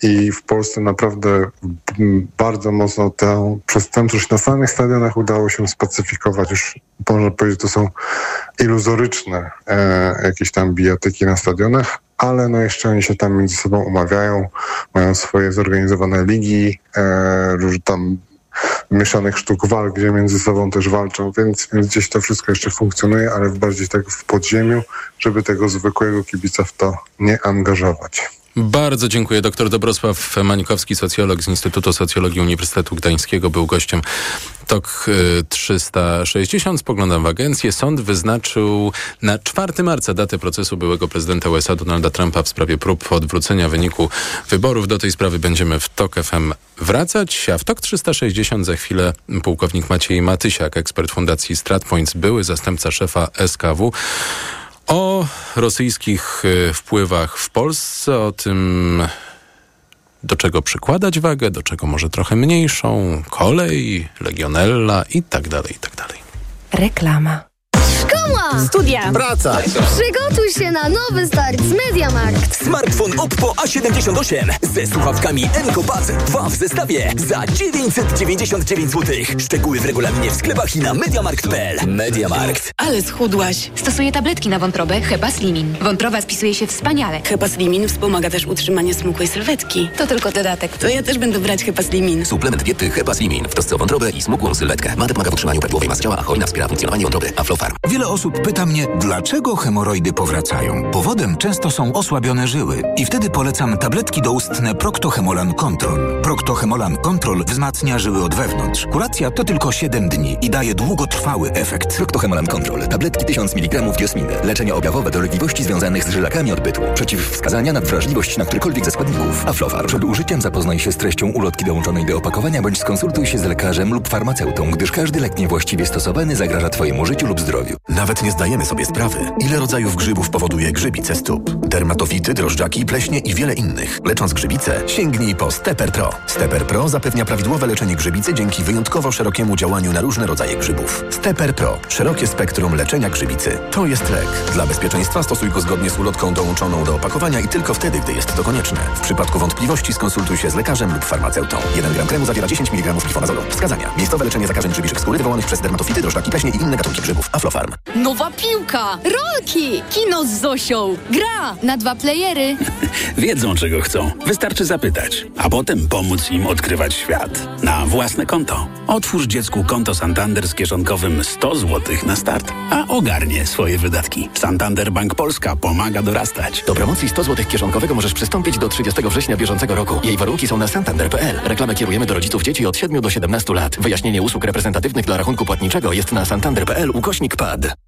[0.03, 1.51] i w Polsce naprawdę
[2.38, 6.51] bardzo mocno tę przestępczość na samych stadionach udało się spacyfikować.
[6.51, 6.79] Już
[7.11, 7.88] można powiedzieć, to są
[8.61, 13.85] iluzoryczne e, jakieś tam bijatyki na stadionach, ale no jeszcze oni się tam między sobą
[13.85, 14.49] umawiają,
[14.95, 18.19] mają swoje zorganizowane ligi, e, tam
[18.90, 23.33] mieszanych sztuk walk, gdzie między sobą też walczą, więc, więc gdzieś to wszystko jeszcze funkcjonuje,
[23.33, 24.83] ale bardziej tak w podziemiu,
[25.18, 28.38] żeby tego zwykłego kibica w to nie angażować.
[28.62, 29.40] Bardzo dziękuję.
[29.40, 34.03] Doktor Dobrosław Mańkowski, socjolog z Instytutu Socjologii Uniwersytetu Gdańskiego, był gościem
[34.66, 35.07] TOK
[35.49, 36.81] 360.
[36.81, 37.73] Spoglądam w agencję.
[37.73, 38.92] Sąd wyznaczył
[39.23, 44.11] na 4 marca datę procesu byłego prezydenta USA Donalda Trumpa w sprawie prób odwrócenia wyniku
[44.51, 44.88] wyborów.
[44.88, 49.90] Do tej sprawy będziemy w TOK FM wracać, a w TOK 360 za chwilę pułkownik
[49.90, 53.92] Maciej Matysiak, ekspert Fundacji StratPoints, były zastępca szefa SKW.
[54.88, 59.03] O rosyjskich y, wpływach w Polsce, o tym
[60.22, 65.79] do czego przykładać wagę, do czego może trochę mniejszą, kolej, legionella i tak dalej, i
[65.79, 66.18] tak dalej.
[66.72, 67.48] Reklama.
[68.29, 68.67] Szkoła!
[68.67, 69.12] Studia.
[69.12, 69.59] Praca.
[69.64, 72.64] Przygotuj się na nowy start z MediaMarkt.
[72.64, 79.14] Smartfon Oppo A78 ze słuchawkami Encopass 2 w zestawie za 999 zł.
[79.38, 81.79] Szczegóły w regulaminie w sklepach i na mediamarkt.pl.
[81.87, 82.73] Mediamarkt.
[82.77, 83.71] Ale schudłaś.
[83.75, 85.77] Stosuję tabletki na wątrobę Hepa Slimin.
[85.83, 87.21] Wątroba spisuje się wspaniale.
[87.25, 89.91] Hepa Slimin wspomaga też utrzymanie smukłej sylwetki.
[89.99, 90.79] To tylko dodatek.
[90.79, 92.27] To ja też będę brać Hepa Slimin.
[92.27, 94.97] Suplement diety Hepa Slimin w trosce o wątrobę i smukłą sylwetkę.
[94.97, 97.33] Mate pomaga w utrzymaniu prawidłowej masy ciała, a hojna wspiera funkcjonowanie wątroby.
[97.37, 97.75] Aflofarm.
[97.88, 100.90] Wiele osób pyta mnie, dlaczego hemoroidy powracają.
[100.90, 106.22] Powodem często są osłabione żyły i wtedy polecam tabletki doustne Proctohemolan Control.
[106.22, 108.87] Proctohemolan Control wzmacnia żyły od wewnątrz.
[108.92, 111.96] Kuracja to tylko 7 dni i daje długotrwały efekt.
[111.96, 112.88] Proctohemolan Control.
[112.88, 114.35] Tabletki 1000 mg diosminy.
[114.44, 116.81] Leczenie objawowe dolegliwości związanych z żylakami odbytu.
[116.94, 119.46] Przeciwwskazania na wrażliwość na którykolwiek ze składników.
[119.46, 119.88] Aflofarm.
[119.88, 123.94] Przed użyciem zapoznaj się z treścią ulotki dołączonej do opakowania bądź skonsultuj się z lekarzem
[123.94, 127.77] lub farmaceutą, gdyż każdy lek niewłaściwie stosowany zagraża Twojemu życiu lub zdrowiu.
[128.09, 131.50] Nawet nie zdajemy sobie sprawy, ile rodzajów grzybów powoduje grzybice stóp.
[131.50, 133.98] Dermatofity, drożdżaki, pleśnie i wiele innych.
[134.04, 136.11] Lecząc grzybice, sięgnij po Stepper Pro.
[136.27, 141.04] Stepper Pro zapewnia prawidłowe leczenie grzybicy dzięki wyjątkowo szerokiemu działaniu na różne rodzaje grzybów.
[141.11, 141.79] Stepper Pro.
[141.88, 143.59] Szerokie spektrum leczenia grzybicy.
[143.71, 144.27] To jest lek.
[144.54, 148.37] Dla bezpieczeństwa stosuj go zgodnie z ulotką dołączoną do opakowania i tylko wtedy, gdy jest
[148.37, 148.81] to konieczne.
[148.94, 151.56] W przypadku wątpliwości skonsultuj się z lekarzem lub farmaceutą.
[151.77, 153.40] 1 gram kremu zawiera 10 mg glifonazolu.
[153.50, 153.90] Wskazania.
[153.96, 157.31] Miejscowe leczenie zakażeń grzybiczych skóry wywołanych przez dermatofity, drożdżaki, pleśnie i inne gatunki grzybów.
[157.33, 157.73] Aflofarm.
[158.03, 162.57] Nowa piłka, rolki, kino z Zosią, gra na dwa playery.
[163.19, 164.11] Wiedzą, czego chcą.
[164.27, 168.67] Wystarczy zapytać, a potem pomóc im odkrywać świat na własne konto.
[168.87, 174.29] Otwórz dziecku konto Santander z kieszonkowym 100 zł na start, a ogarnie swoje wydatki.
[174.35, 176.65] Santander Bank Polska pomaga dorastać.
[176.67, 180.01] Do promocji 100 zł kieszonkowego możesz przystąpić do 30 września bieżącego roku.
[180.05, 181.40] Jej warunki są na santander.pl.
[181.44, 183.77] Reklamę kierujemy do rodziców dzieci od 7 do 17 lat.
[183.81, 187.88] Wyjaśnienie usług reprezentatywnych dla rachunku płatniczego jest na santander.pl ukośnik pad.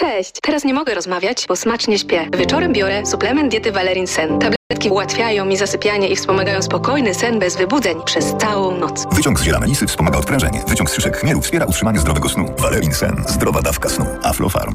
[0.00, 2.28] Cześć, teraz nie mogę rozmawiać, bo smacznie śpię.
[2.38, 4.38] Wieczorem biorę suplement diety Valerin Sen.
[4.38, 9.06] Tabletki ułatwiają mi zasypianie i wspomagają spokojny sen bez wybudzeń przez całą noc.
[9.12, 10.62] Wyciąg z ziela melisy wspomaga odprężenie.
[10.68, 12.54] Wyciąg z szyszek chmielu wspiera utrzymanie zdrowego snu.
[12.58, 13.24] Valerin Sen.
[13.28, 14.06] Zdrowa dawka snu.
[14.22, 14.74] Aflofarm.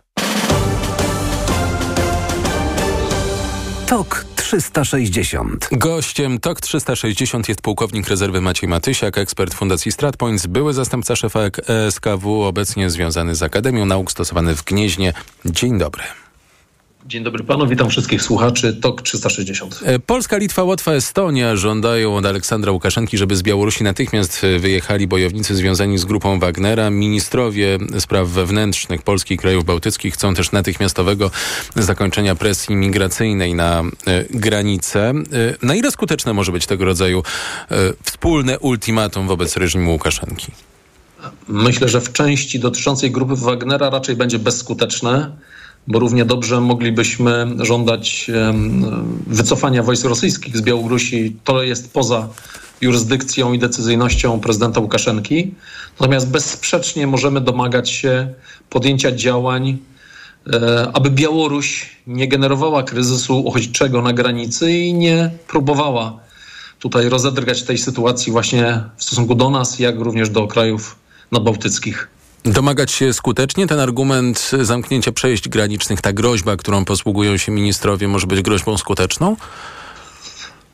[3.91, 5.69] TOK 360.
[5.71, 11.39] Gościem TOK 360 jest pułkownik rezerwy Maciej Matysiak, ekspert Fundacji StratPoints, były zastępca szefa
[11.89, 15.13] SKW, obecnie związany z Akademią Nauk Stosowany w Gnieźnie.
[15.45, 16.03] Dzień dobry.
[17.11, 19.79] Dzień dobry panu, witam wszystkich słuchaczy TOK 360.
[19.83, 25.55] E, Polska, Litwa, Łotwa, Estonia żądają od Aleksandra Łukaszenki, żeby z Białorusi natychmiast wyjechali bojownicy
[25.55, 26.89] związani z grupą Wagnera.
[26.89, 31.31] Ministrowie spraw wewnętrznych Polski i krajów bałtyckich chcą też natychmiastowego
[31.75, 35.09] zakończenia presji migracyjnej na e, granicę.
[35.09, 37.23] E, na ile skuteczne może być tego rodzaju
[38.03, 40.51] wspólne ultimatum wobec reżimu Łukaszenki?
[41.47, 45.31] Myślę, że w części dotyczącej grupy Wagnera raczej będzie bezskuteczne
[45.87, 48.31] bo równie dobrze moglibyśmy żądać
[49.27, 51.35] wycofania wojsk rosyjskich z Białorusi.
[51.43, 52.29] To jest poza
[52.81, 55.53] jurysdykcją i decyzyjnością prezydenta Łukaszenki.
[55.99, 58.33] Natomiast bezsprzecznie możemy domagać się
[58.69, 59.77] podjęcia działań,
[60.53, 66.19] e, aby Białoruś nie generowała kryzysu uchodźczego na granicy i nie próbowała
[66.79, 70.95] tutaj rozedrgać tej sytuacji właśnie w stosunku do nas, jak również do krajów
[71.31, 72.07] nadbałtyckich.
[72.45, 78.27] Domagać się skutecznie ten argument zamknięcia przejść granicznych, ta groźba, którą posługują się ministrowie, może
[78.27, 79.35] być groźbą skuteczną?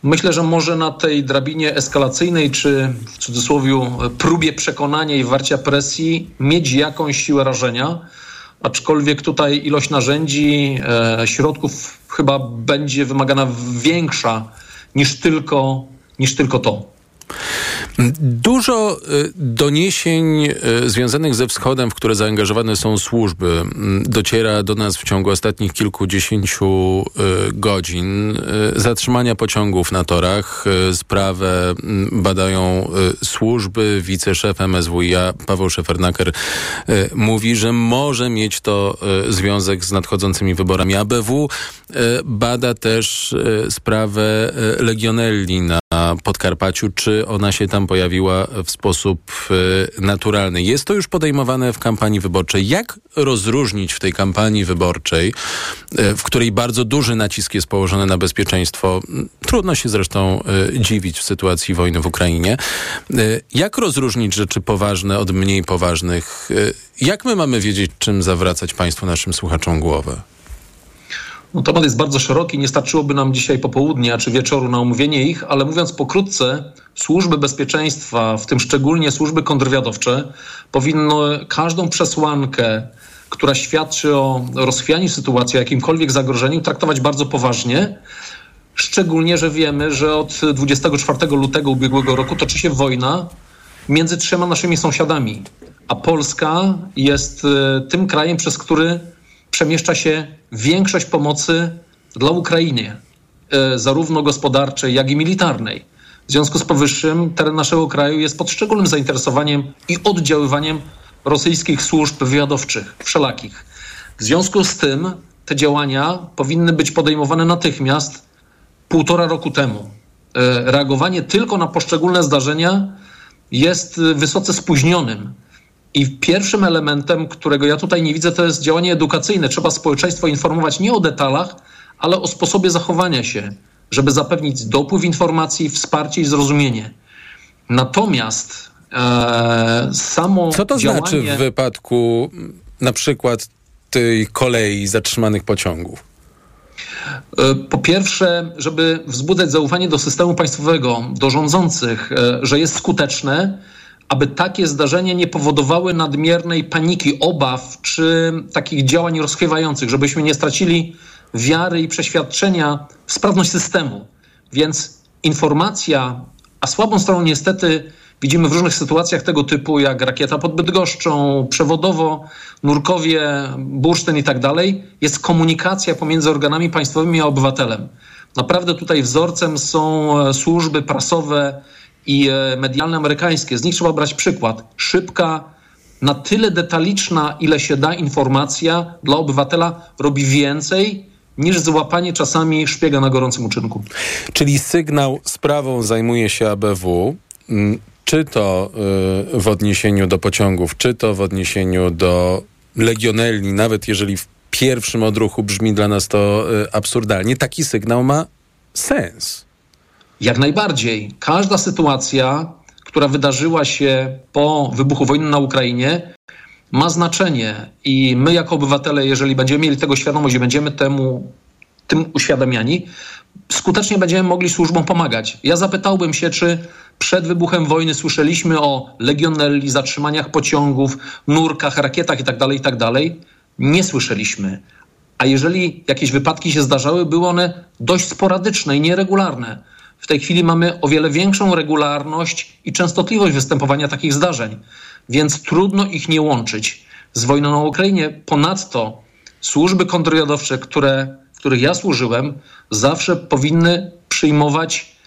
[0.04, 3.74] Myślę, że może na tej drabinie eskalacyjnej, czy w cudzysłowie
[4.18, 8.00] próbie przekonania i warcia presji, mieć jakąś siłę rażenia.
[8.62, 10.80] Aczkolwiek tutaj ilość narzędzi,
[11.20, 14.46] e, środków chyba będzie wymagana większa
[14.96, 15.86] niż tylko,
[16.20, 16.97] niż tylko to.
[18.20, 24.76] Dużo y, doniesień y, związanych ze wschodem, w które zaangażowane są służby, mm, dociera do
[24.76, 27.04] nas w ciągu ostatnich kilkudziesięciu y,
[27.54, 28.38] godzin.
[28.76, 30.66] Zatrzymania pociągów na torach.
[30.94, 32.92] Sprawę mm, badają
[33.24, 34.02] służby.
[34.04, 36.32] Wiceszef MSWiA Paweł Szefernaker
[37.16, 38.98] mówi, że może mieć to
[39.30, 40.96] związek z nadchodzącymi wyborami.
[40.96, 41.50] ABW
[42.26, 43.36] bada też
[43.70, 45.80] sprawę legionelli na
[46.24, 46.90] Podkarpaciu.
[46.96, 49.32] Czy ona się tam pojawiła w sposób
[50.00, 50.62] e, naturalny.
[50.62, 52.68] Jest to już podejmowane w kampanii wyborczej.
[52.68, 55.34] Jak rozróżnić w tej kampanii wyborczej,
[55.98, 59.02] e, w której bardzo duży nacisk jest położony na bezpieczeństwo,
[59.46, 62.58] trudno się zresztą e, dziwić w sytuacji wojny w Ukrainie,
[63.54, 66.50] jak rozróżnić rzeczy poważne od mniej poważnych?
[67.02, 70.22] Jak my mamy wiedzieć, czym zawracać Państwu, naszym słuchaczom głowę?
[71.54, 75.44] No, temat jest bardzo szeroki, nie starczyłoby nam dzisiaj popołudnia czy wieczoru na omówienie ich,
[75.48, 80.34] ale mówiąc pokrótce, służby bezpieczeństwa, w tym szczególnie służby kontrwywiadowcze,
[80.72, 82.88] powinny każdą przesłankę,
[83.30, 88.00] która świadczy o rozchwianiu sytuacji, o jakimkolwiek zagrożeniu, traktować bardzo poważnie.
[88.76, 93.28] Szczególnie, że wiemy, że od 24 lutego ubiegłego roku toczy się wojna
[93.90, 95.44] między trzema naszymi sąsiadami,
[95.88, 99.00] a Polska jest e, tym krajem, przez który
[99.58, 101.72] przemieszcza się większość pomocy
[102.16, 102.96] dla Ukrainy,
[103.50, 105.86] e, zarówno gospodarczej, jak i militarnej.
[106.28, 110.82] W związku z powyższym teren naszego kraju jest pod szczególnym zainteresowaniem i oddziaływaniem
[111.26, 113.66] rosyjskich służb wywiadowczych, wszelakich.
[114.18, 115.12] W związku z tym
[115.46, 118.26] te działania powinny być podejmowane natychmiast,
[118.90, 119.90] półtora roku temu.
[120.36, 122.88] E, reagowanie tylko na poszczególne zdarzenia
[123.52, 125.34] jest wysoce spóźnionym.
[125.98, 129.50] I pierwszym elementem, którego ja tutaj nie widzę, to jest działanie edukacyjne.
[129.50, 131.56] Trzeba społeczeństwo informować nie o detalach,
[132.00, 133.50] ale o sposobie zachowania się,
[133.92, 136.94] żeby zapewnić dopływ informacji, wsparcie i zrozumienie.
[137.70, 140.52] Natomiast e, samo.
[140.52, 141.00] Co to działanie...
[141.00, 142.32] znaczy w wypadku
[142.82, 143.48] na przykład
[143.90, 146.04] tej kolei zatrzymanych pociągów?
[147.38, 153.58] E, po pierwsze, żeby wzbudzać zaufanie do systemu państwowego, do rządzących, e, że jest skuteczne,
[154.10, 160.96] aby takie zdarzenia nie powodowały nadmiernej paniki, obaw czy takich działań rozchwiewających, żebyśmy nie stracili
[161.34, 164.08] wiary i przeświadczenia w sprawność systemu.
[164.54, 166.22] Więc informacja,
[166.62, 167.92] a słabą stroną niestety
[168.22, 172.24] widzimy w różnych sytuacjach tego typu, jak rakieta pod Bydgoszczą, przewodowo,
[172.64, 173.22] nurkowie,
[173.58, 177.88] bursztyn i tak dalej, jest komunikacja pomiędzy organami państwowymi a obywatelem.
[178.36, 181.62] Naprawdę tutaj wzorcem są e, służby prasowe,
[182.08, 183.58] i e, medialne amerykańskie.
[183.58, 184.64] Z nich trzeba brać przykład.
[184.78, 185.44] Szybka,
[186.02, 191.06] na tyle detaliczna, ile się da informacja dla obywatela robi więcej
[191.38, 193.84] niż złapanie czasami szpiega na gorącym uczynku.
[194.34, 197.16] Czyli sygnał sprawą zajmuje się ABW,
[197.50, 198.72] mm, czy to
[199.36, 202.44] y, w odniesieniu do pociągów, czy to w odniesieniu do
[202.76, 208.26] legionelli, nawet jeżeli w pierwszym odruchu brzmi dla nas to y, absurdalnie, taki sygnał ma
[208.74, 209.47] sens.
[210.22, 211.12] Jak najbardziej.
[211.20, 212.52] Każda sytuacja,
[212.86, 216.14] która wydarzyła się po wybuchu wojny na Ukrainie,
[216.72, 221.32] ma znaczenie i my jako obywatele, jeżeli będziemy mieli tego świadomość i będziemy temu
[221.88, 222.86] tym uświadamiani,
[223.52, 225.38] skutecznie będziemy mogli służbom pomagać.
[225.44, 226.58] Ja zapytałbym się, czy
[227.00, 230.98] przed wybuchem wojny słyszeliśmy o legionelli, zatrzymaniach pociągów,
[231.28, 232.92] nurkach, rakietach itd., tak itd.
[232.92, 233.28] Tak
[233.60, 234.62] Nie słyszeliśmy.
[235.18, 239.64] A jeżeli jakieś wypadki się zdarzały, były one dość sporadyczne i nieregularne.
[240.00, 244.60] W tej chwili mamy o wiele większą regularność i częstotliwość występowania takich zdarzeń,
[245.10, 248.22] więc trudno ich nie łączyć z wojną na Ukrainie.
[248.26, 249.02] Ponadto
[249.42, 252.34] służby kontrwywiadowcze, które, w których ja służyłem,
[252.72, 254.98] zawsze powinny przyjmować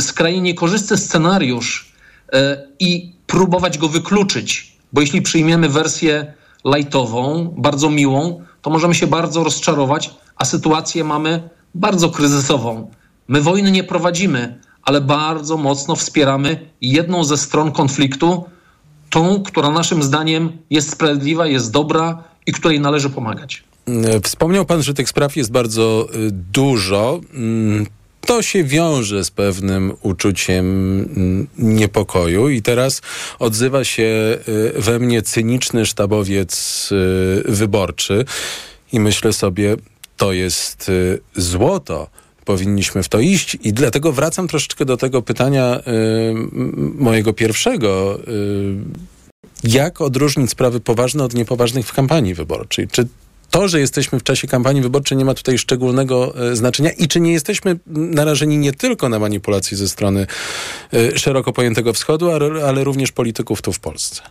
[0.00, 1.92] skrajnie niekorzystny scenariusz
[2.32, 2.38] yy,
[2.78, 6.34] i próbować go wykluczyć, bo jeśli przyjmiemy wersję
[6.64, 12.90] lightową, bardzo miłą, to możemy się bardzo rozczarować, a sytuację mamy bardzo kryzysową.
[13.28, 18.44] My wojny nie prowadzimy, ale bardzo mocno wspieramy jedną ze stron konfliktu,
[19.10, 23.64] tą, która naszym zdaniem jest sprawiedliwa, jest dobra i której należy pomagać.
[24.22, 27.20] Wspomniał pan, że tych spraw jest bardzo y, dużo.
[27.34, 27.86] Mm,
[28.20, 30.66] to się wiąże z pewnym uczuciem
[31.00, 33.02] mm, niepokoju i teraz
[33.38, 38.24] odzywa się y, we mnie cyniczny sztabowiec y, wyborczy
[38.92, 39.76] i myślę sobie,
[40.16, 40.90] to jest
[41.36, 42.10] złoto
[42.48, 43.56] powinniśmy w to iść.
[43.62, 45.82] I dlatego wracam troszeczkę do tego pytania y,
[46.98, 48.20] mojego pierwszego.
[48.28, 48.76] Y,
[49.64, 52.88] jak odróżnić sprawy poważne od niepoważnych w kampanii wyborczej?
[52.88, 53.08] Czy
[53.50, 57.20] to, że jesteśmy w czasie kampanii wyborczej nie ma tutaj szczególnego e, znaczenia i czy
[57.20, 60.26] nie jesteśmy narażeni nie tylko na manipulacje ze strony
[61.14, 62.30] szeroko pojętego wschodu,
[62.66, 64.22] ale również polityków tu w Polsce?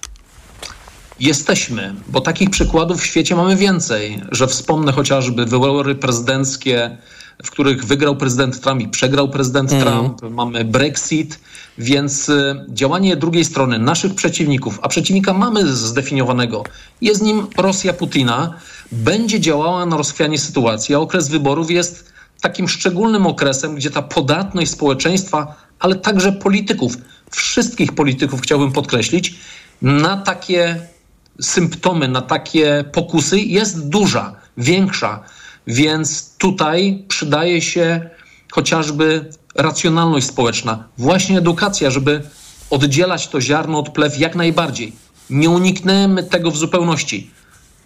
[1.19, 6.97] Jesteśmy, bo takich przykładów w świecie mamy więcej, że wspomnę chociażby wybory prezydenckie
[7.43, 9.83] w których wygrał prezydent Trump i przegrał prezydent mm.
[9.83, 10.21] Trump.
[10.21, 11.39] Mamy Brexit,
[11.77, 16.63] więc y, działanie drugiej strony, naszych przeciwników, a przeciwnika mamy zdefiniowanego,
[17.01, 18.53] jest nim Rosja Putina,
[18.91, 22.11] będzie działała na rozchwianie sytuacji, a okres wyborów jest
[22.41, 26.97] takim szczególnym okresem, gdzie ta podatność społeczeństwa, ale także polityków,
[27.31, 29.35] wszystkich polityków chciałbym podkreślić,
[29.81, 30.81] na takie
[31.41, 35.23] symptomy, na takie pokusy jest duża, większa
[35.67, 38.09] więc tutaj przydaje się
[38.51, 42.21] chociażby racjonalność społeczna, właśnie edukacja, żeby
[42.69, 44.93] oddzielać to ziarno od plew jak najbardziej.
[45.29, 47.31] Nie unikniemy tego w zupełności.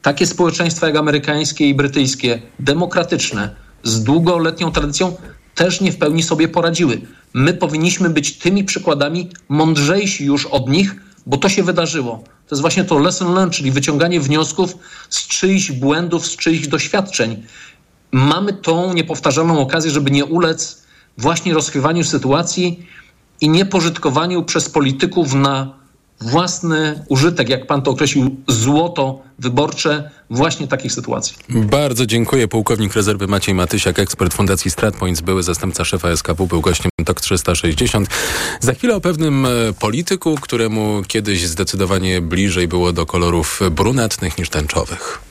[0.01, 5.15] Takie społeczeństwa jak amerykańskie i brytyjskie, demokratyczne, z długoletnią tradycją,
[5.55, 7.01] też nie w pełni sobie poradziły.
[7.33, 12.23] My powinniśmy być tymi przykładami mądrzejsi już od nich, bo to się wydarzyło.
[12.47, 14.77] To jest właśnie to lesson learned, czyli wyciąganie wniosków
[15.09, 17.43] z czyichś błędów, z czyichś doświadczeń
[18.11, 20.81] mamy tą niepowtarzalną okazję, żeby nie ulec
[21.17, 22.87] właśnie rozchwywaniu sytuacji
[23.41, 25.81] i niepożytkowaniu przez polityków na
[26.21, 31.35] własny użytek, jak pan to określił, złoto wyborcze właśnie takich sytuacji.
[31.49, 32.47] Bardzo dziękuję.
[32.47, 38.09] Pułkownik rezerwy Maciej Matysiak, ekspert Fundacji StratPoints, były zastępca szefa SKW, był gościem TOK 360.
[38.59, 39.49] Za chwilę o pewnym e,
[39.79, 45.30] polityku, któremu kiedyś zdecydowanie bliżej było do kolorów brunatnych niż tęczowych.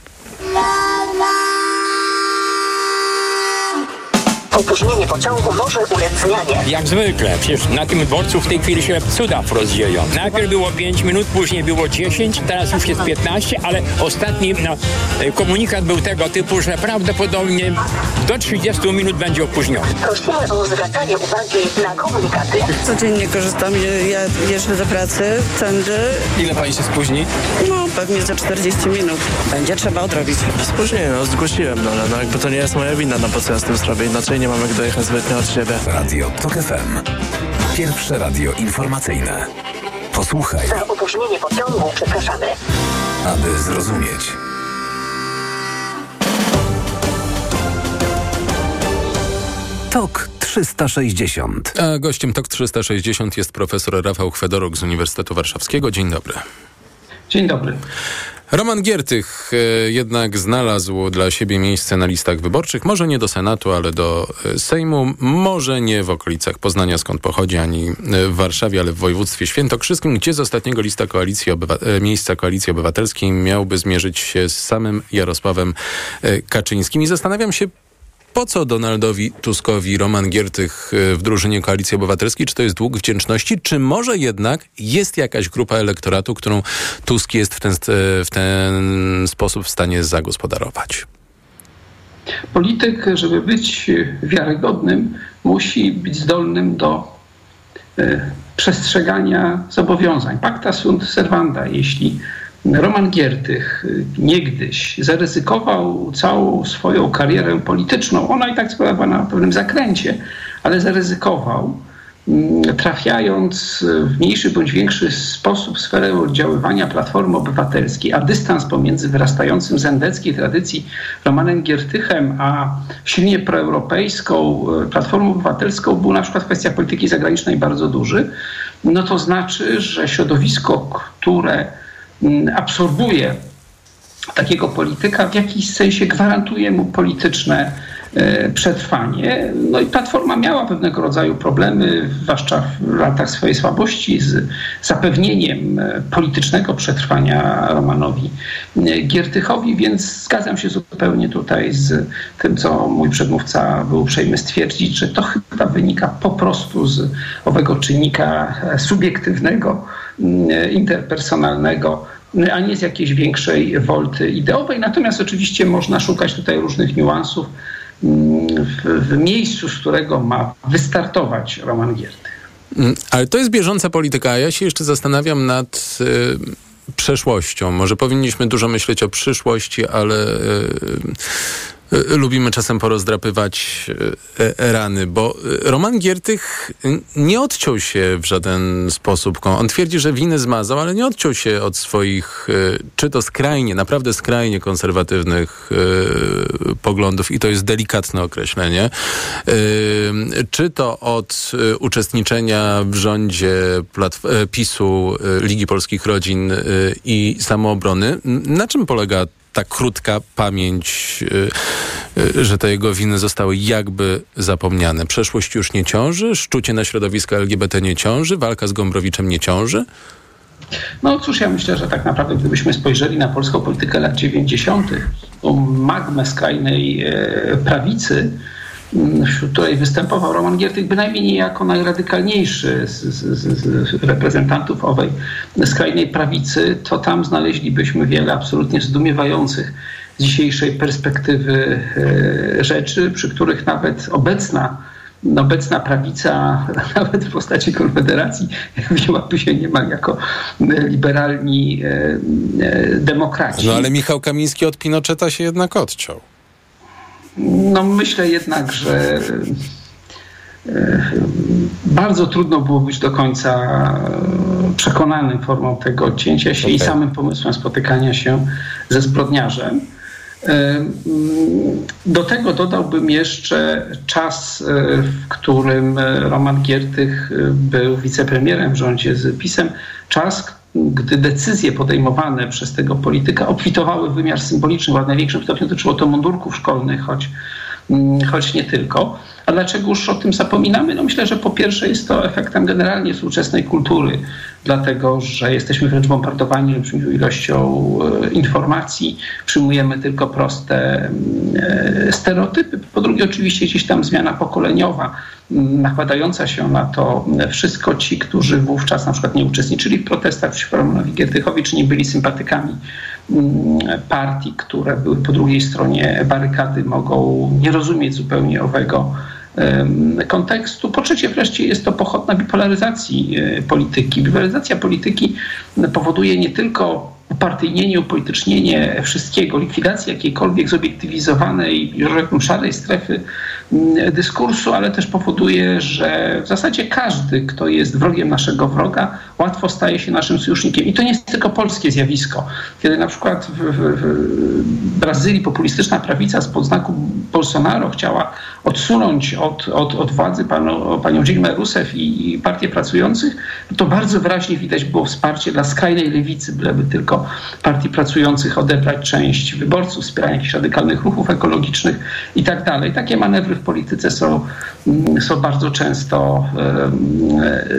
[4.56, 6.70] Opóźnienie pociągu może ulec zmianie.
[6.70, 10.02] Jak zwykle, przecież na tym dworcu w tej chwili się cuda rozdzieją.
[10.14, 14.76] Najpierw było 5 minut, później było 10, teraz już jest 15, ale ostatni no,
[15.34, 17.72] komunikat był tego typu, że prawdopodobnie
[18.28, 19.86] do 30 minut będzie opóźniony.
[20.02, 22.58] Prosimy o zwracanie uwagi na komunikaty.
[22.86, 23.72] Codziennie korzystam,
[24.10, 24.20] ja
[24.50, 25.98] jeżdżę do pracy tędy.
[26.38, 27.26] Ile pani się spóźni?
[27.68, 29.20] No, pewnie za 40 minut.
[29.50, 30.38] Będzie trzeba odrobić.
[30.62, 33.52] Spóźnienie, no zgłosiłem, no ale no, jakby to nie jest moja wina, no po co
[33.52, 35.78] ja z tym zrobię, inaczej nie mamy jak dojechać zbytnio od siebie.
[35.86, 36.98] Radio TOK FM.
[37.76, 39.46] Pierwsze radio informacyjne.
[40.14, 40.68] Posłuchaj.
[40.68, 42.46] Za opóźnienie pociągu przepraszamy.
[43.26, 44.32] Aby zrozumieć.
[49.90, 51.72] TOK 360.
[51.80, 55.90] A gościem TOK 360 jest profesor Rafał Chwedoruk z Uniwersytetu Warszawskiego.
[55.90, 56.34] Dzień dobry.
[57.28, 57.76] Dzień dobry.
[58.52, 63.72] Roman Giertych e, jednak znalazł dla siebie miejsce na listach wyborczych, może nie do Senatu,
[63.72, 67.92] ale do e, Sejmu, może nie w okolicach Poznania, skąd pochodzi, ani e,
[68.28, 73.32] w Warszawie, ale w województwie świętokrzyskim, gdzie z ostatniego lista koalicji obywa- miejsca Koalicji Obywatelskiej
[73.32, 75.74] miałby zmierzyć się z samym Jarosławem
[76.48, 77.02] Kaczyńskim.
[77.02, 77.66] I zastanawiam się,
[78.34, 82.46] po co Donaldowi Tuskowi Roman Giertych y, w drużynie Koalicji Obywatelskiej?
[82.46, 83.60] Czy to jest dług wdzięczności?
[83.60, 86.62] Czy może jednak jest jakaś grupa elektoratu, którą
[87.04, 87.72] Tusk jest w ten,
[88.24, 91.06] w ten sposób w stanie zagospodarować?
[92.52, 93.90] Polityk, żeby być
[94.22, 95.14] wiarygodnym,
[95.44, 97.18] musi być zdolnym do
[97.98, 98.20] y,
[98.56, 100.38] przestrzegania zobowiązań.
[100.38, 101.66] Pacta sunt servanda.
[101.66, 102.20] Jeśli
[102.64, 108.28] Roman Giertych y, niegdyś zaryzykował całą swoją karierę polityczną.
[108.28, 110.14] Ona i tak była na pewnym zakręcie,
[110.62, 111.76] ale zaryzykował,
[112.28, 119.08] mm, trafiając w mniejszy bądź większy sposób w sferę oddziaływania Platformy Obywatelskiej, a dystans pomiędzy
[119.08, 120.86] wyrastającym z endeckiej tradycji
[121.24, 127.88] Romanem Giertychem, a silnie proeuropejską y, Platformą Obywatelską był na przykład kwestia polityki zagranicznej bardzo
[127.88, 128.30] duży,
[128.84, 130.78] no to znaczy, że środowisko,
[131.20, 131.79] które
[132.56, 133.34] absorbuje
[134.34, 137.72] takiego polityka, w jakiś sensie gwarantuje mu polityczne
[138.14, 139.52] e, przetrwanie.
[139.70, 144.48] No i Platforma miała pewnego rodzaju problemy, zwłaszcza w latach swojej słabości, z
[144.82, 148.30] zapewnieniem e, politycznego przetrwania Romanowi
[148.76, 152.08] e, Giertychowi, więc zgadzam się zupełnie tutaj z
[152.38, 157.10] tym, co mój przedmówca był uprzejmy stwierdzić, że to chyba wynika po prostu z
[157.44, 159.84] owego czynnika subiektywnego, mm,
[160.72, 162.06] interpersonalnego,
[162.52, 164.80] a nie z jakiejś większej wolty ideowej.
[164.80, 167.46] Natomiast oczywiście można szukać tutaj różnych niuansów.
[168.02, 172.40] w, w miejscu, z którego ma wystartować Roman Giertych.
[172.76, 177.70] Mm, ale to jest bieżąca polityka, ja się jeszcze zastanawiam nad y, przeszłością.
[177.70, 181.00] Może powinniśmy dużo myśleć o przyszłości, ale y,
[181.90, 183.86] lubimy czasem porozdrapywać
[184.40, 186.70] e, e, rany, bo Roman Giertych
[187.16, 189.38] nie odciął się w żaden sposób.
[189.46, 192.48] On twierdzi, że winy zmazał, ale nie odciął się od swoich,
[192.96, 195.70] czy to skrajnie, naprawdę skrajnie konserwatywnych
[196.82, 198.90] poglądów i to jest delikatne określenie,
[200.50, 203.52] czy to od uczestniczenia w rządzie
[204.50, 206.52] PiSu, Ligi Polskich Rodzin
[207.04, 208.18] i Samoobrony.
[208.24, 211.50] Na czym polega ta krótka pamięć, y,
[212.38, 215.06] y, że te jego winy zostały jakby zapomniane.
[215.06, 219.84] Przeszłość już nie ciąży, szczucie na środowisko LGBT nie ciąży, walka z Gombrowiczem nie ciąży.
[221.02, 224.90] No cóż, ja myślę, że tak naprawdę gdybyśmy spojrzeli na polską politykę lat 90.,
[225.42, 228.30] tą magmę skrajnej e, prawicy,
[229.26, 235.08] wśród której występował Roman Giertych bynajmniej nie jako najradykalniejszy z, z, z, reprezentantów owej
[235.64, 239.72] skrajnej prawicy, to tam znaleźlibyśmy wiele absolutnie zdumiewających
[240.18, 241.80] z dzisiejszej perspektywy
[242.60, 244.76] e, rzeczy, przy których nawet obecna
[245.36, 246.66] obecna prawica,
[246.96, 248.48] nawet w postaci Konfederacji,
[248.90, 250.16] wzięłaby się niemal jako
[250.88, 252.18] liberalni e,
[252.60, 253.66] e, demokraci.
[253.66, 256.20] No ale Michał Kamiński od Pinocheta się jednak odciął.
[257.36, 259.20] No myślę jednak, że
[260.68, 261.02] e,
[261.84, 263.94] bardzo trudno było być do końca
[264.76, 266.72] przekonanym formą tego odcięcia się okay.
[266.72, 268.46] i samym pomysłem spotykania się
[268.88, 269.80] ze zbrodniarzem.
[270.46, 270.84] E,
[272.06, 279.38] do tego dodałbym jeszcze czas, e, w którym Roman Giertych był wicepremierem w rządzie z
[279.38, 279.70] PiSem.
[280.08, 285.68] Czas, gdy decyzje podejmowane przez tego polityka obfitowały w wymiar symboliczny, bo w największym stopniu
[285.68, 287.28] dotyczyło to mundurków szkolnych, choć,
[287.90, 289.18] mm, choć nie tylko.
[289.46, 290.94] A dlaczego już o tym zapominamy?
[290.94, 294.18] No myślę, że po pierwsze jest to efektem generalnie współczesnej kultury,
[294.64, 301.08] dlatego że jesteśmy wręcz bombardowani olbrzymią ilością e, informacji, przyjmujemy tylko proste
[301.56, 302.80] e, stereotypy.
[302.94, 305.16] Po drugie oczywiście gdzieś tam zmiana pokoleniowa,
[305.50, 310.76] nakładająca się na to wszystko ci, którzy wówczas na przykład nie uczestniczyli w protestach przeciwko
[310.76, 312.76] Romanowi Giertychowi, czy nie byli sympatykami
[314.08, 319.14] partii, które były po drugiej stronie barykady, mogą nie rozumieć zupełnie owego
[320.28, 320.90] kontekstu.
[320.90, 324.22] Po trzecie wreszcie jest to pochodna bipolaryzacji e, polityki.
[324.22, 325.36] Bipolaryzacja polityki
[325.92, 333.20] powoduje nie tylko upartyjnienie, upolitycznienie wszystkiego, likwidacja jakiejkolwiek zobiektywizowanej, rzekłbym, szarej strefy
[333.72, 339.68] mm, dyskursu, ale też powoduje, że w zasadzie każdy, kto jest wrogiem naszego wroga, łatwo
[339.68, 340.84] staje się naszym sojusznikiem.
[340.84, 342.46] I to nie jest tylko polskie zjawisko.
[342.82, 346.94] Kiedy na przykład w, w, w Brazylii populistyczna prawica spod znaku
[347.32, 348.32] Bolsonaro chciała
[348.64, 353.36] odsunąć od, od, od władzy panu, panią Dilmę Rousseff i, i partię pracujących,
[353.76, 357.26] to bardzo wyraźnie widać było wsparcie dla skrajnej lewicy, byleby tylko
[357.62, 361.98] partii pracujących odebrać część wyborców, wspierania jakichś radykalnych ruchów ekologicznych
[362.36, 362.92] i tak dalej.
[362.92, 364.46] Takie manewry w polityce są,
[365.20, 366.46] są bardzo często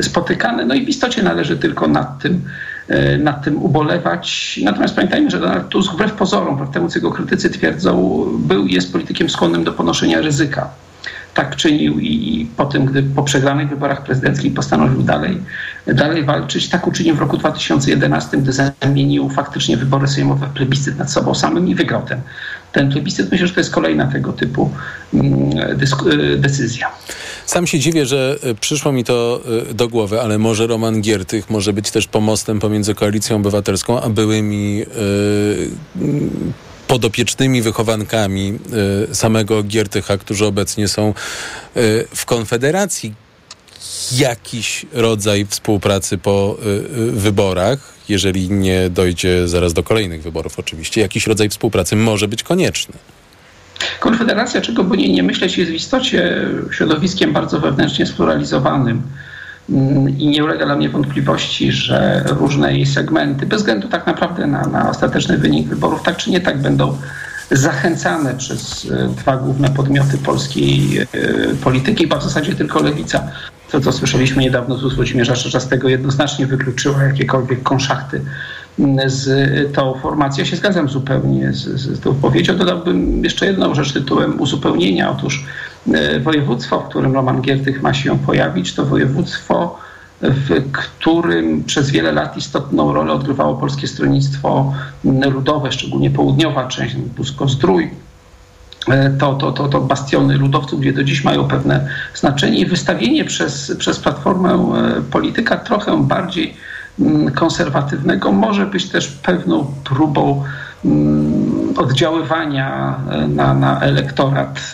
[0.02, 0.66] spotykane.
[0.66, 2.42] No i w istocie należy tylko nad tym
[2.88, 4.60] e, nad tym ubolewać.
[4.64, 8.92] Natomiast pamiętajmy, że Donald Tusk wbrew pozorom, wbrew temu co jego krytycy twierdzą, był jest
[8.92, 10.70] politykiem skłonnym do ponoszenia ryzyka
[11.34, 15.38] tak czynił i po tym, gdy po przegranych wyborach prezydenckich postanowił dalej,
[15.88, 21.12] dalej walczyć, tak uczynił w roku 2011, gdy zamienił faktycznie wybory sejmowe w plebiscyt nad
[21.12, 22.22] sobą samym i wygrał ten,
[22.72, 23.32] ten plebiscyt.
[23.32, 24.70] Myślę, że to jest kolejna tego typu
[25.14, 25.58] mm,
[26.12, 26.90] y, decyzja.
[27.46, 31.50] Sam się dziwię, że y, przyszło mi to y, do głowy, ale może Roman Giertych
[31.50, 34.86] może być też pomostem pomiędzy Koalicją Obywatelską a byłymi yy,
[36.92, 38.60] podopiecznymi wychowankami
[39.12, 43.14] y, samego Giertycha, którzy obecnie są y, w Konfederacji.
[44.12, 51.28] Jakiś rodzaj współpracy po y, wyborach, jeżeli nie dojdzie zaraz do kolejnych wyborów oczywiście, jakiś
[51.28, 52.94] rodzaj współpracy może być konieczny.
[54.00, 59.02] Konfederacja, czego by nie, myśleć, jest w istocie środowiskiem bardzo wewnętrznie spluralizowanym
[60.18, 64.68] i nie ulega dla mnie wątpliwości, że różne jej segmenty, bez względu tak naprawdę na,
[64.68, 66.98] na ostateczny wynik wyborów, tak czy nie tak będą
[67.52, 71.08] zachęcane przez e, dwa główne podmioty polskiej e,
[71.64, 73.24] polityki, bo w zasadzie tylko lewica.
[73.72, 78.22] To, co słyszeliśmy niedawno z ust Włodzimierza Czarzastego, jednoznacznie wykluczyła jakiekolwiek konszachty
[79.06, 79.26] z
[79.74, 80.44] tą formacją.
[80.44, 82.58] Ja się zgadzam zupełnie z, z, z tą wypowiedzią.
[82.58, 85.12] Dodałbym jeszcze jedną rzecz tytułem uzupełnienia.
[85.12, 85.46] Otóż e,
[86.22, 89.80] województwo, w którym Roman Giertych ma się pojawić, to województwo,
[90.22, 94.74] w którym przez wiele lat istotną rolę odgrywało Polskie Stronnictwo
[95.04, 97.90] Ludowe, szczególnie południowa część, Busko-Zdrój,
[99.20, 103.76] to, to, to, to bastiony ludowców, gdzie do dziś mają pewne znaczenie i wystawienie przez,
[103.78, 104.74] przez Platformę
[105.12, 106.54] polityka trochę bardziej
[107.00, 110.44] mm, konserwatywnego może być też pewną próbą
[110.86, 114.74] mm, oddziaływania na, na elektorat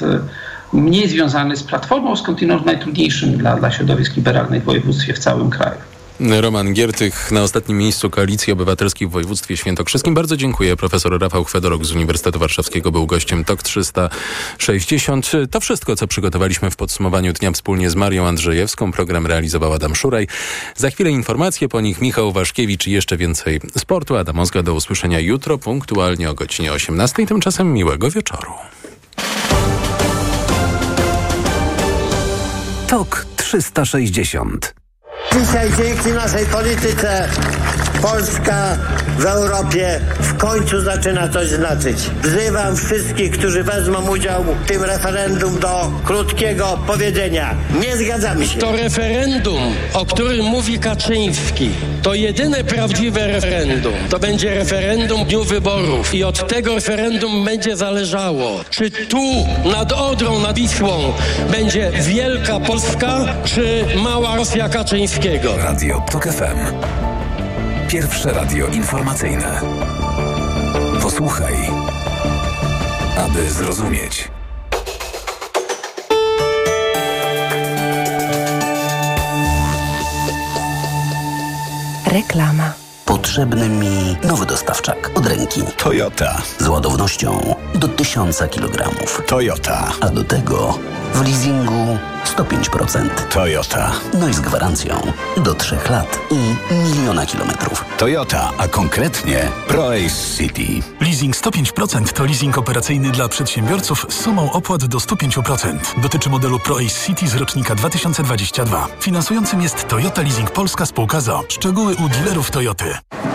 [0.74, 5.78] mniej związany z Platformą, skądinąd najtrudniejszym dla, dla środowisk liberalnych w województwie w całym kraju.
[6.20, 10.14] Roman Giertych na ostatnim miejscu Koalicji Obywatelskiej w województwie świętokrzyskim.
[10.14, 10.76] Bardzo dziękuję.
[10.76, 15.32] Profesor Rafał Chwedorok z Uniwersytetu Warszawskiego był gościem TOK 360.
[15.52, 18.92] To wszystko, co przygotowaliśmy w podsumowaniu dnia wspólnie z Marią Andrzejewską.
[18.92, 20.28] Program realizował Adam Szuraj.
[20.76, 24.16] Za chwilę informacje, po nich Michał Waszkiewicz i jeszcze więcej sportu.
[24.16, 27.26] Adam Ozga do usłyszenia jutro punktualnie o godzinie 18.
[27.26, 28.52] Tymczasem miłego wieczoru.
[32.88, 34.76] TOK 360
[35.34, 37.30] Dzisiaj dzięki naszej polityce
[38.02, 38.78] Polska
[39.18, 41.98] w Europie w końcu zaczyna coś znaczyć.
[42.24, 47.56] Wzywam wszystkich, którzy wezmą udział w tym referendum do krótkiego powiedzenia.
[47.82, 48.60] Nie zgadzamy się.
[48.60, 49.62] To referendum,
[49.94, 51.70] o którym mówi Kaczyński,
[52.02, 53.94] to jedyne prawdziwe referendum.
[54.10, 60.40] To będzie referendum dniu wyborów i od tego referendum będzie zależało, czy tu nad Odrą,
[60.40, 61.14] nad Wisłą
[61.52, 65.58] będzie wielka Polska, czy mała Rosja Kaczyńskiego.
[65.58, 67.07] Radio TOK FM.
[67.88, 69.62] Pierwsze radio informacyjne.
[71.02, 71.56] Posłuchaj,
[73.18, 74.32] aby zrozumieć.
[82.12, 82.74] Reklama.
[83.06, 85.62] Potrzebny mi nowy dostawczak od ręki.
[85.78, 86.42] Toyota.
[86.60, 88.90] Z ładownością do 1000 kg.
[89.28, 89.92] Toyota.
[90.02, 90.80] A do tego
[91.14, 91.98] w leasingu
[92.28, 93.10] 105%.
[93.34, 93.92] Toyota.
[94.20, 95.02] No i z gwarancją
[95.38, 97.86] do 3 lat i miliona kilometrów.
[97.98, 100.82] Toyota, a konkretnie ProAce City.
[101.02, 105.78] Leasing 105% to leasing operacyjny dla przedsiębiorców z sumą opłat do 105%.
[106.02, 108.88] Dotyczy modelu ProAce City z rocznika 2022.
[109.00, 111.44] Finansującym jest Toyota Leasing Polska Spółka ZO.
[111.50, 112.98] Szczegóły u dealerów Toyoty.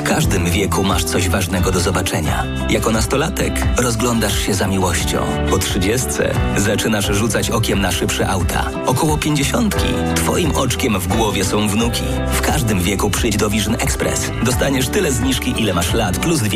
[0.00, 2.44] W każdym wieku masz coś ważnego do zobaczenia.
[2.70, 5.26] Jako nastolatek rozglądasz się za miłością.
[5.50, 8.70] Po trzydziestce zaczynasz rzucać okiem na szybsze auta.
[8.86, 9.86] Około pięćdziesiątki
[10.16, 12.02] twoim oczkiem w głowie są wnuki.
[12.32, 14.30] W każdym wieku przyjdź do Vision Express.
[14.44, 16.48] Dostaniesz tyle zniżki, ile masz lat, plus dwie.